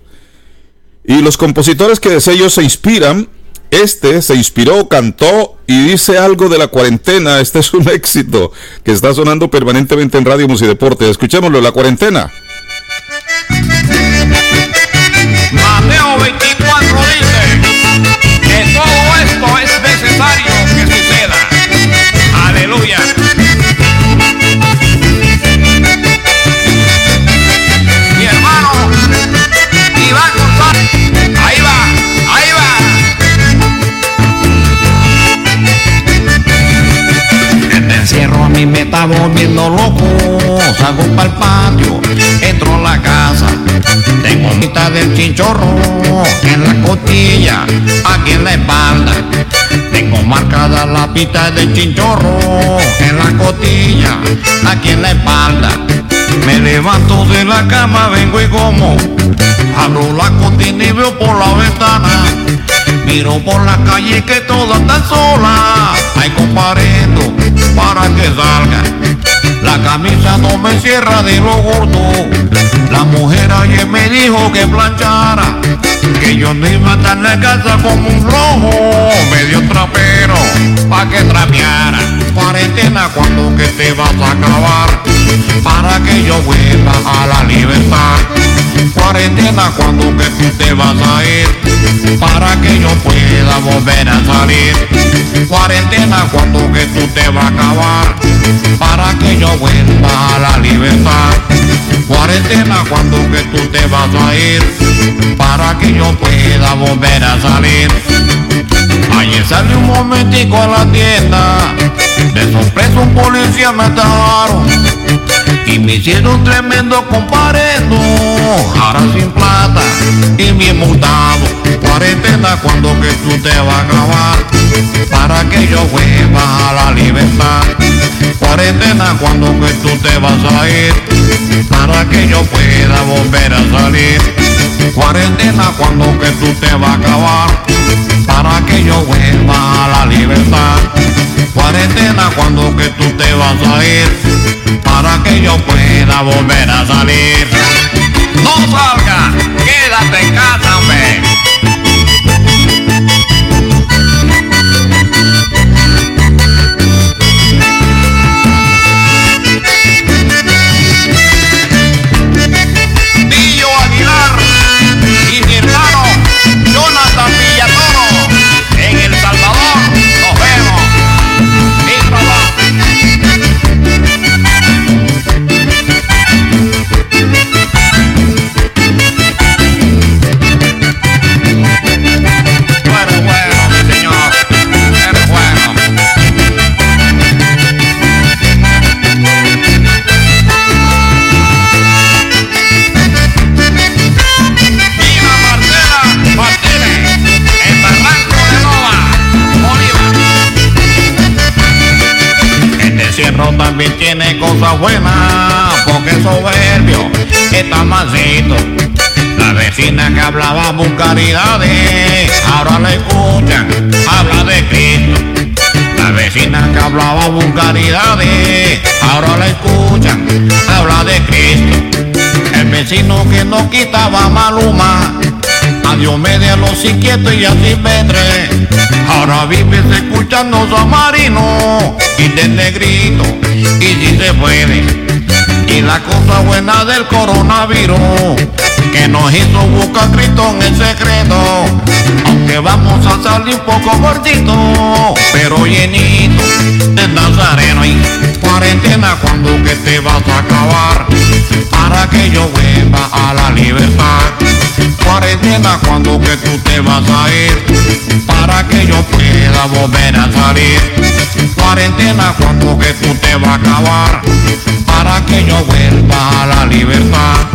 [1.04, 3.30] Y los compositores que de ellos se inspiran,
[3.72, 7.40] este se inspiró, cantó y dice algo de la cuarentena.
[7.40, 8.52] Este es un éxito
[8.84, 11.10] que está sonando permanentemente en Radio Música y Deporte.
[11.10, 12.32] Escuchémoslo, la cuarentena.
[15.52, 17.29] Mateo 24 dice
[38.90, 40.04] está volviendo loco.
[40.80, 42.02] Salgo para el patio,
[42.42, 43.48] entro a la casa.
[44.24, 45.76] Tengo mitad del chinchorro
[46.44, 47.66] en la costilla,
[48.06, 49.14] aquí en la espalda.
[49.92, 52.40] Tengo marcada la pita del chinchorro
[53.00, 54.18] en la costilla,
[54.68, 55.70] aquí en la espalda.
[56.48, 58.98] Me levanto de la cama, vengo y como.
[59.78, 62.10] Abro la cortina y veo por la ventana.
[63.10, 65.98] Miro por la calle que todas están solas.
[66.16, 67.22] Hay comparendo
[67.76, 68.84] para que salga.
[69.64, 72.12] La camisa no me cierra de lo gordo.
[72.92, 75.60] La mujer ayer me dijo que planchara.
[76.20, 79.10] Que yo no iba a estar la casa como un flojo.
[79.32, 80.36] Medio trapero,
[80.88, 82.19] pa' que trapeara.
[82.40, 85.04] Cuarentena cuando que te vas a acabar.
[85.62, 88.16] Para que yo vuelva a la libertad.
[88.94, 92.18] Cuarentena cuando que tú te vas a ir.
[92.18, 94.74] Para que yo pueda volver a salir.
[95.50, 98.16] Cuarentena cuando que tú te vas a acabar.
[98.80, 101.34] Para que yo vuelva a la libertad.
[102.08, 104.64] Cuarentena cuando que tú te vas a ir.
[105.38, 107.90] Para que yo pueda volver a salir.
[109.20, 111.89] Ayer salí un momentico a la tienda.
[112.34, 114.68] De sorpresa un policía me atajaron.
[115.66, 117.96] Y me hicieron tremendo comparendo.
[118.82, 119.82] Ahora sin plata
[120.38, 121.46] y bien multado.
[121.82, 124.38] Cuarentena cuando que tú te vas a acabar.
[125.10, 127.64] Para que yo vuelva a la libertad.
[128.40, 130.94] Cuarentena cuando que tú te vas a ir.
[131.70, 134.22] Para que yo pueda volver a salir.
[134.94, 137.66] Cuarentena cuando que tú te vas a acabar.
[138.26, 140.80] Para que yo vuelva a la libertad.
[141.54, 144.82] Cuarentena cuando que tú te vas a ir.
[144.84, 147.48] Para que yo pueda volver a salir.
[148.44, 149.32] No salga,
[149.66, 151.22] quédate en casa, hombre.
[204.80, 207.12] Cosas buenas, porque soberbio,
[207.52, 208.56] está mansito.
[209.38, 213.68] La vecina que hablaba vulgaridades, ahora la escuchan,
[214.08, 215.22] habla de Cristo.
[215.98, 222.00] La vecina que hablaba vulgaridades, ahora la escuchan, habla de Cristo.
[222.54, 225.14] El vecino que no quitaba maluma,
[225.90, 228.68] a Dios me de los inquietos y así vendré.
[229.10, 233.24] Ahora vives escuchando San Marino y del negrito,
[233.54, 234.84] y si se puede.
[235.68, 238.36] Y la cosa buena del coronavirus,
[238.92, 241.36] que nos hizo buscar Cristo en el secreto.
[242.26, 246.44] Aunque vamos a salir un poco gordito, pero llenito
[246.94, 247.96] de Nazareno y
[248.40, 251.06] cuarentena cuando que te vas a acabar.
[251.90, 254.22] Para que yo vuelva a la libertad.
[255.04, 258.26] Cuarentena cuando que tú te vas a ir.
[258.28, 260.80] Para que yo pueda volver a salir.
[261.56, 264.22] Cuarentena cuando que tú te vas a acabar.
[264.86, 267.48] Para que yo vuelva a la libertad.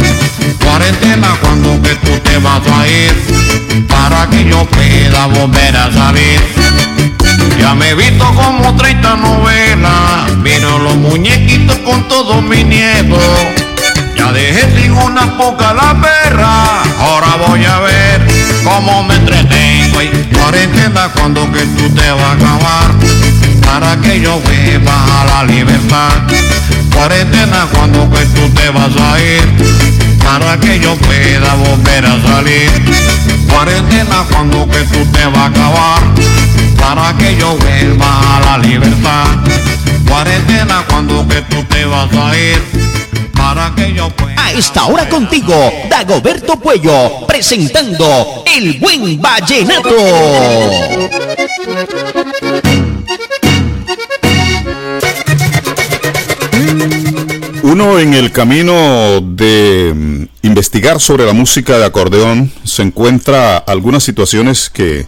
[0.65, 3.87] Cuarentena cuando que tú te vas a ir.
[3.87, 6.41] Para que yo pueda volver a salir.
[7.61, 13.74] Ya me he visto como 30 novelas, miro los muñequitos con todos mis nietos.
[14.25, 18.27] Ya dejé sin unas pocas la perra, ahora voy a ver
[18.65, 22.95] cómo me entretengo y cuarentena cuando que tú te vas a acabar,
[23.67, 26.23] para que yo vuelva a la libertad.
[26.95, 29.45] Cuarentena cuando que tú te vas a ir,
[30.25, 32.71] para que yo pueda volver a salir.
[33.47, 36.03] Cuarentena cuando que tú te vas a acabar,
[36.81, 39.27] para que yo vuelva a la libertad.
[40.09, 42.63] Cuarentena cuando que tú te vas a ir,
[43.45, 44.43] para que yo pueda...
[44.43, 45.55] A esta hora contigo,
[45.91, 49.91] Dagoberto Puello, presentando El Buen Vallenato.
[57.65, 64.05] Uno en el camino de mm, investigar sobre la música de acordeón se encuentra algunas
[64.05, 65.07] situaciones que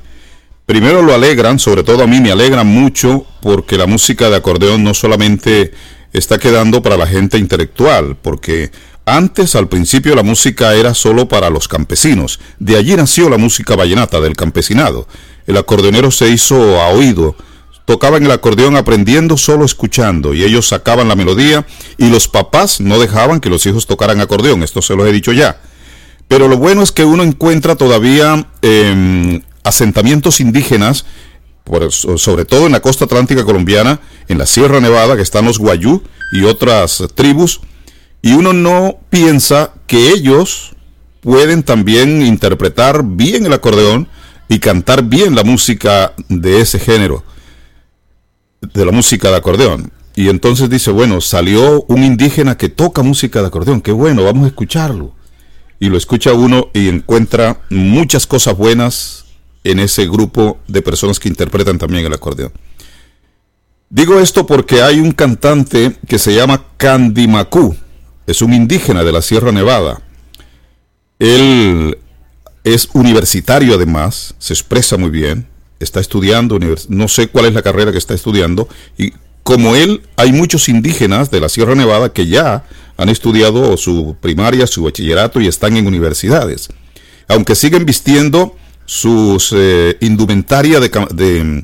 [0.67, 4.85] primero lo alegran, sobre todo a mí me alegran mucho porque la música de acordeón
[4.85, 5.73] no solamente
[6.13, 8.71] está quedando para la gente intelectual, porque
[9.05, 13.77] antes al principio la música era solo para los campesinos, de allí nació la música
[13.77, 15.07] vallenata del campesinado.
[15.47, 17.37] El acordeonero se hizo a oído,
[17.85, 21.65] tocaban el acordeón aprendiendo solo escuchando y ellos sacaban la melodía
[21.99, 25.33] y los papás no dejaban que los hijos tocaran acordeón, esto se los he dicho
[25.33, 25.61] ya.
[26.29, 31.07] Pero lo bueno es que uno encuentra todavía eh, asentamientos indígenas,
[31.91, 36.03] sobre todo en la costa atlántica colombiana, en la Sierra Nevada, que están los guayú
[36.33, 37.61] y otras tribus,
[38.23, 40.75] y uno no piensa que ellos
[41.21, 44.09] pueden también interpretar bien el acordeón
[44.49, 47.25] y cantar bien la música de ese género
[48.61, 49.93] de la música de acordeón.
[50.15, 54.45] Y entonces dice, bueno, salió un indígena que toca música de acordeón, qué bueno, vamos
[54.45, 55.15] a escucharlo.
[55.79, 59.26] Y lo escucha uno y encuentra muchas cosas buenas
[59.71, 62.53] en ese grupo de personas que interpretan también el acordeón.
[63.89, 67.77] Digo esto porque hay un cantante que se llama Candimacu,
[68.27, 70.03] es un indígena de la Sierra Nevada.
[71.19, 71.99] Él
[72.65, 75.47] es universitario además, se expresa muy bien,
[75.79, 76.59] está estudiando,
[76.89, 79.13] no sé cuál es la carrera que está estudiando, y
[79.47, 82.65] como él, hay muchos indígenas de la Sierra Nevada que ya
[82.97, 86.69] han estudiado su primaria, su bachillerato y están en universidades.
[87.29, 88.57] Aunque siguen vistiendo
[88.87, 91.63] sus eh, indumentaria de,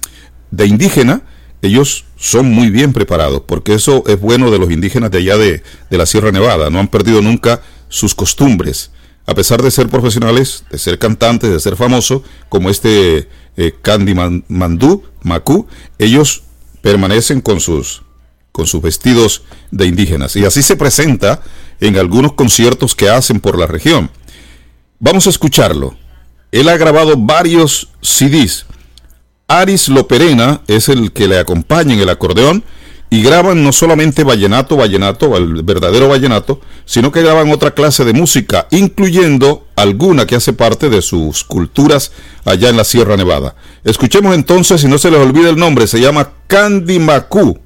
[0.51, 1.23] de, indígena,
[1.63, 5.63] ellos son muy bien preparados, porque eso es bueno de los indígenas de allá de,
[5.89, 8.91] de la Sierra Nevada, no han perdido nunca sus costumbres,
[9.27, 14.15] a pesar de ser profesionales, de ser cantantes, de ser famosos, como este eh, Candy
[14.49, 15.67] Mandú, Macu,
[15.99, 16.43] ellos
[16.81, 18.03] permanecen con sus,
[18.51, 20.35] con sus vestidos de indígenas.
[20.37, 21.43] Y así se presenta
[21.81, 24.11] en algunos conciertos que hacen por la región.
[24.99, 25.97] Vamos a escucharlo.
[26.53, 28.67] Él ha grabado varios CDs.
[29.49, 32.63] Aris Loperena es el que le acompaña en el acordeón
[33.13, 38.15] y graban no solamente vallenato, vallenato, el verdadero vallenato, sino que graban otra clase de
[38.15, 42.13] música, incluyendo alguna que hace parte de sus culturas
[42.47, 43.55] allá en la Sierra Nevada.
[43.85, 47.59] Escuchemos entonces, si no se les olvida el nombre, se llama Candy Macu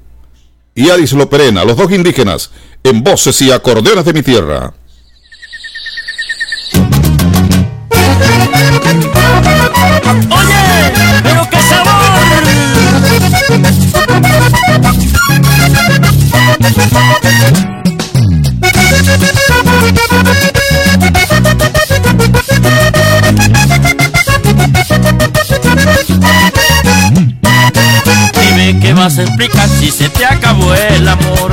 [0.75, 2.51] y Aris Loperena, los dos indígenas,
[2.83, 4.73] en voces y acordeones de mi tierra.
[28.41, 31.51] Dime qué vas a explicar si se te acabó el amor.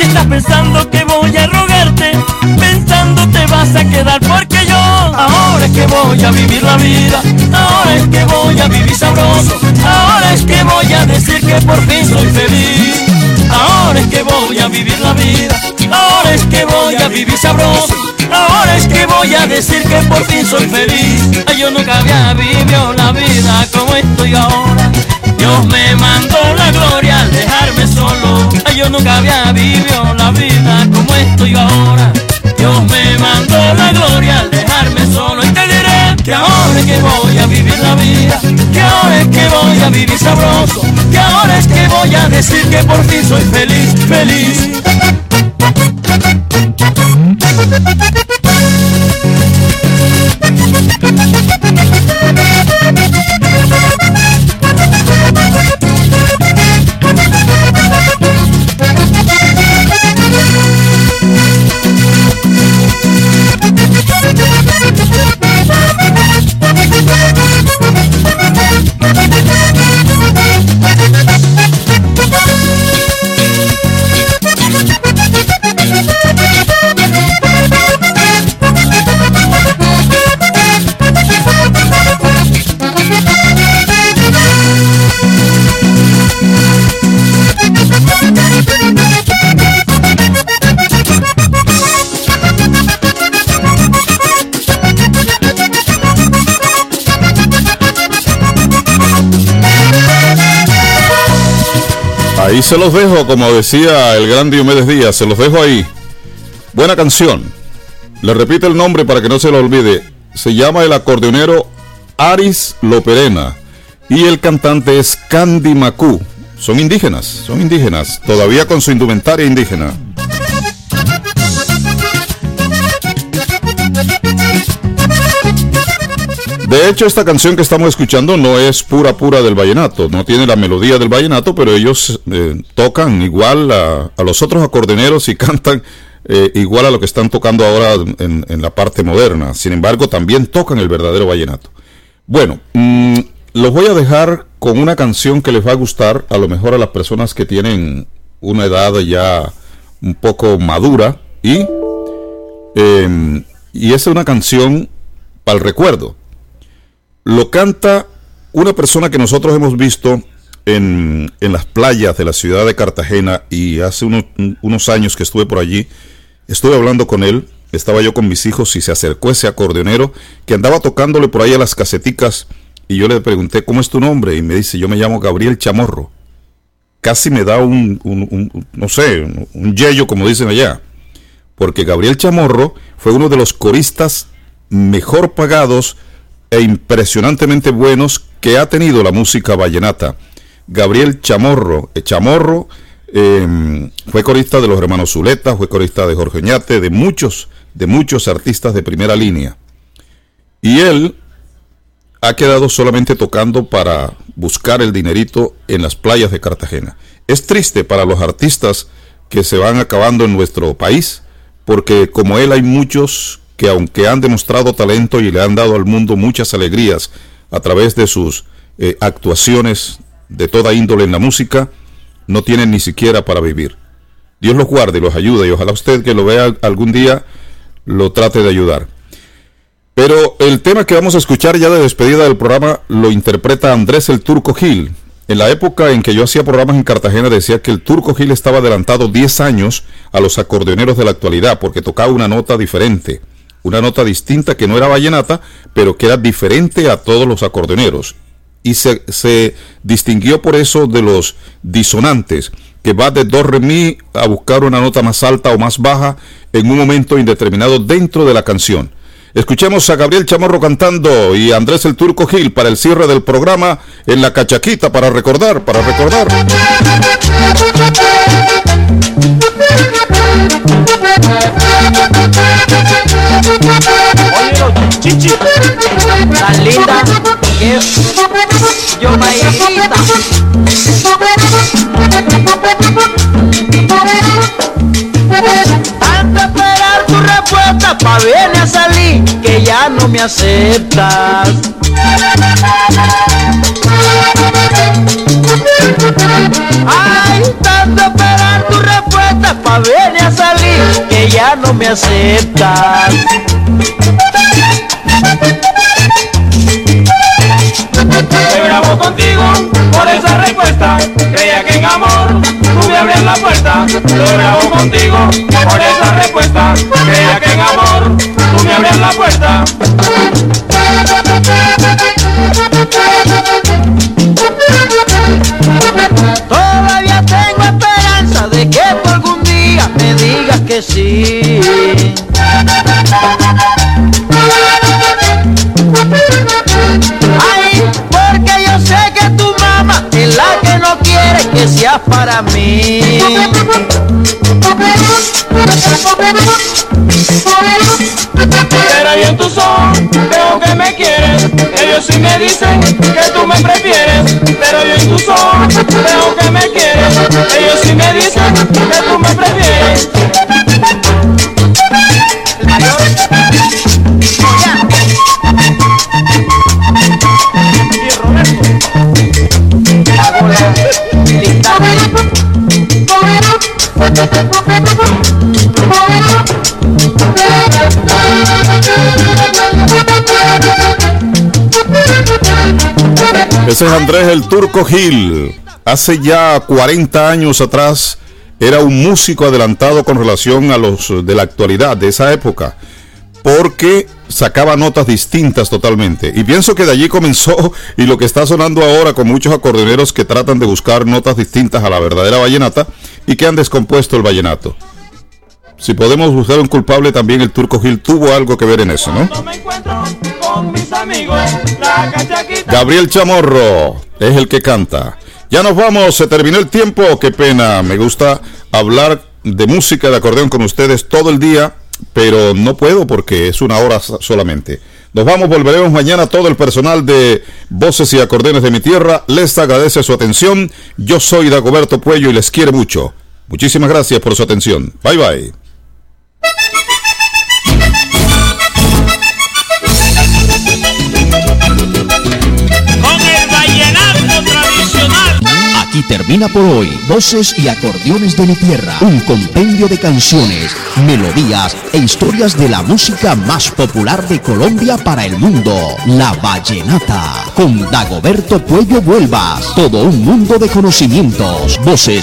[0.00, 2.12] Si estás pensando que voy a rogarte,
[2.58, 7.20] pensando te vas a quedar porque yo ahora es que voy a vivir la vida,
[7.52, 11.86] ahora es que voy a vivir sabroso, ahora es que voy a decir que por
[11.86, 13.04] fin soy feliz.
[13.52, 17.94] Ahora es que voy a vivir la vida, ahora es que voy a vivir sabroso,
[18.32, 21.22] ahora es que voy a decir que por fin soy feliz.
[21.46, 24.90] Ay, Yo nunca había vivido la vida como estoy ahora.
[25.38, 28.48] Dios me mandó la gloria al dejarme solo.
[28.64, 32.12] Ay, Yo nunca había vivido la vida como estoy ahora.
[32.58, 35.42] Dios me mandó la gloria al dejarme solo.
[35.42, 38.40] Y te diré que ahora es que voy a vivir la vida,
[38.72, 42.62] que ahora es que voy a vivir sabroso, que ahora es que voy a decir
[42.68, 45.19] que por fin soy feliz, feliz.
[47.70, 48.19] Thank you.
[102.50, 105.86] Ahí se los dejo, como decía el gran Diomedes Díaz, se los dejo ahí.
[106.72, 107.44] Buena canción.
[108.22, 110.02] Le repito el nombre para que no se lo olvide.
[110.34, 111.68] Se llama el acordeonero
[112.16, 113.54] Aris Loperena
[114.08, 116.20] y el cantante es Candy Macú.
[116.58, 119.94] Son indígenas, son indígenas, todavía con su indumentaria indígena.
[126.70, 130.46] De hecho, esta canción que estamos escuchando no es pura, pura del vallenato, no tiene
[130.46, 135.34] la melodía del vallenato, pero ellos eh, tocan igual a, a, los otros acordeoneros y
[135.36, 135.82] cantan
[136.26, 139.52] eh, igual a lo que están tocando ahora en, la parte moderna.
[139.52, 141.70] Sin embargo, también tocan el verdadero vallenato.
[142.28, 143.18] Bueno, mmm,
[143.52, 146.72] los voy a dejar con una canción que les va a gustar, a lo mejor
[146.74, 148.06] a las personas que tienen
[148.40, 149.52] una edad ya
[150.00, 151.66] un poco madura y,
[152.76, 154.88] eh, y es una canción
[155.42, 156.19] para el recuerdo
[157.24, 158.06] lo canta
[158.52, 160.22] una persona que nosotros hemos visto
[160.66, 164.24] en, en, las playas de la ciudad de Cartagena y hace unos,
[164.62, 165.88] unos años que estuve por allí,
[166.48, 170.12] estuve hablando con él, estaba yo con mis hijos y se acercó ese acordeonero
[170.46, 172.46] que andaba tocándole por ahí a las caseticas
[172.88, 174.36] y yo le pregunté, ¿cómo es tu nombre?
[174.36, 176.10] Y me dice, yo me llamo Gabriel Chamorro.
[177.00, 178.00] Casi me da un,
[178.72, 179.22] no sé,
[179.54, 180.82] un yello como dicen allá,
[181.54, 184.26] porque Gabriel Chamorro fue uno de los coristas
[184.70, 185.96] mejor pagados
[186.50, 190.16] e impresionantemente buenos que ha tenido la música vallenata.
[190.66, 192.68] Gabriel Chamorro, eh, Chamorro
[193.12, 197.86] eh, fue corista de los hermanos Zuleta, fue corista de Jorge Oñate, de muchos, de
[197.86, 199.56] muchos artistas de primera línea.
[200.62, 201.16] Y él
[202.20, 206.96] ha quedado solamente tocando para buscar el dinerito en las playas de Cartagena.
[207.26, 208.88] Es triste para los artistas
[209.28, 211.22] que se van acabando en nuestro país,
[211.64, 215.84] porque como él hay muchos que aunque han demostrado talento y le han dado al
[215.84, 217.10] mundo muchas alegrías
[217.50, 218.46] a través de sus
[218.78, 219.98] eh, actuaciones
[220.30, 221.68] de toda índole en la música,
[222.26, 223.76] no tienen ni siquiera para vivir.
[224.40, 227.26] Dios los guarde y los ayude y ojalá usted que lo vea algún día
[227.84, 228.88] lo trate de ayudar.
[229.92, 234.08] Pero el tema que vamos a escuchar ya de despedida del programa lo interpreta Andrés
[234.08, 234.92] el Turco Gil.
[235.28, 238.30] En la época en que yo hacía programas en Cartagena decía que el Turco Gil
[238.30, 243.20] estaba adelantado 10 años a los acordeoneros de la actualidad porque tocaba una nota diferente
[243.62, 245.40] una nota distinta que no era vallenata,
[245.74, 248.16] pero que era diferente a todos los acordeoneros.
[248.62, 252.52] Y se, se distinguió por eso de los disonantes,
[252.82, 256.16] que va de do, re, mi a buscar una nota más alta o más baja
[256.52, 258.90] en un momento indeterminado dentro de la canción.
[259.32, 263.78] Escuchemos a Gabriel Chamorro cantando y Andrés el Turco Gil para el cierre del programa
[264.06, 266.26] en la cachaquita para recordar, para recordar.
[273.40, 275.30] Oye, chichi,
[276.38, 277.02] tan linda
[277.58, 277.70] que
[279.00, 279.10] yo.
[286.00, 286.69] Tanto
[287.50, 291.48] respuesta pa' verme a salir que ya no me aceptas.
[296.86, 303.14] Ay, tanto esperar tu respuesta pa' verme a salir que ya no me aceptas.
[308.06, 309.42] Me bravo contigo
[309.92, 310.98] por esa respuesta.
[311.32, 312.49] Creía que en amor
[313.00, 313.86] abrías la puerta.
[313.86, 315.18] Me bravo contigo
[315.64, 316.74] por esa respuesta.
[317.06, 319.64] Creía que en amor tú me abrías la puerta.
[326.48, 331.60] Todavía tengo esperanza de que tú algún día me digas que sí.
[341.52, 343.00] Que seas para mí.
[348.34, 351.44] Pero yo en tus ojos veo que me quieres.
[351.82, 354.36] Ellos sí me dicen que tú me prefieres.
[354.42, 357.18] Pero yo en tus ojos veo que me quieres.
[357.58, 359.29] Ellos sí me dicen que tú me
[383.66, 385.54] Ese es Andrés el Turco Gil.
[385.84, 388.18] Hace ya 40 años atrás
[388.58, 392.76] era un músico adelantado con relación a los de la actualidad de esa época.
[393.42, 396.32] porque sacaba notas distintas totalmente.
[396.34, 400.12] Y pienso que de allí comenzó y lo que está sonando ahora con muchos acordeoneros
[400.12, 402.86] que tratan de buscar notas distintas a la verdadera vallenata
[403.26, 404.76] y que han descompuesto el vallenato.
[405.78, 409.10] Si podemos buscar un culpable, también el Turco Gil tuvo algo que ver en eso,
[409.12, 409.26] ¿no?
[412.66, 415.18] Gabriel Chamorro es el que canta.
[415.50, 417.82] Ya nos vamos, se terminó el tiempo, qué pena.
[417.82, 418.40] Me gusta
[418.70, 421.74] hablar de música de acordeón con ustedes todo el día,
[422.12, 424.80] pero no puedo porque es una hora solamente.
[425.12, 426.26] Nos vamos, volveremos mañana.
[426.26, 430.70] Todo el personal de Voces y Acordeones de mi Tierra les agradece su atención.
[430.96, 433.12] Yo soy Dagoberto Puello y les quiero mucho.
[433.48, 434.92] Muchísimas gracias por su atención.
[435.02, 435.59] Bye bye.
[446.00, 450.74] Aquí termina por hoy Voces y Acordeones de mi Tierra, un compendio de canciones,
[451.04, 455.76] melodías e historias de la música más popular de Colombia para el mundo,
[456.06, 462.18] la vallenata, con Dagoberto Puello Vuelvas, todo un mundo de conocimientos, voces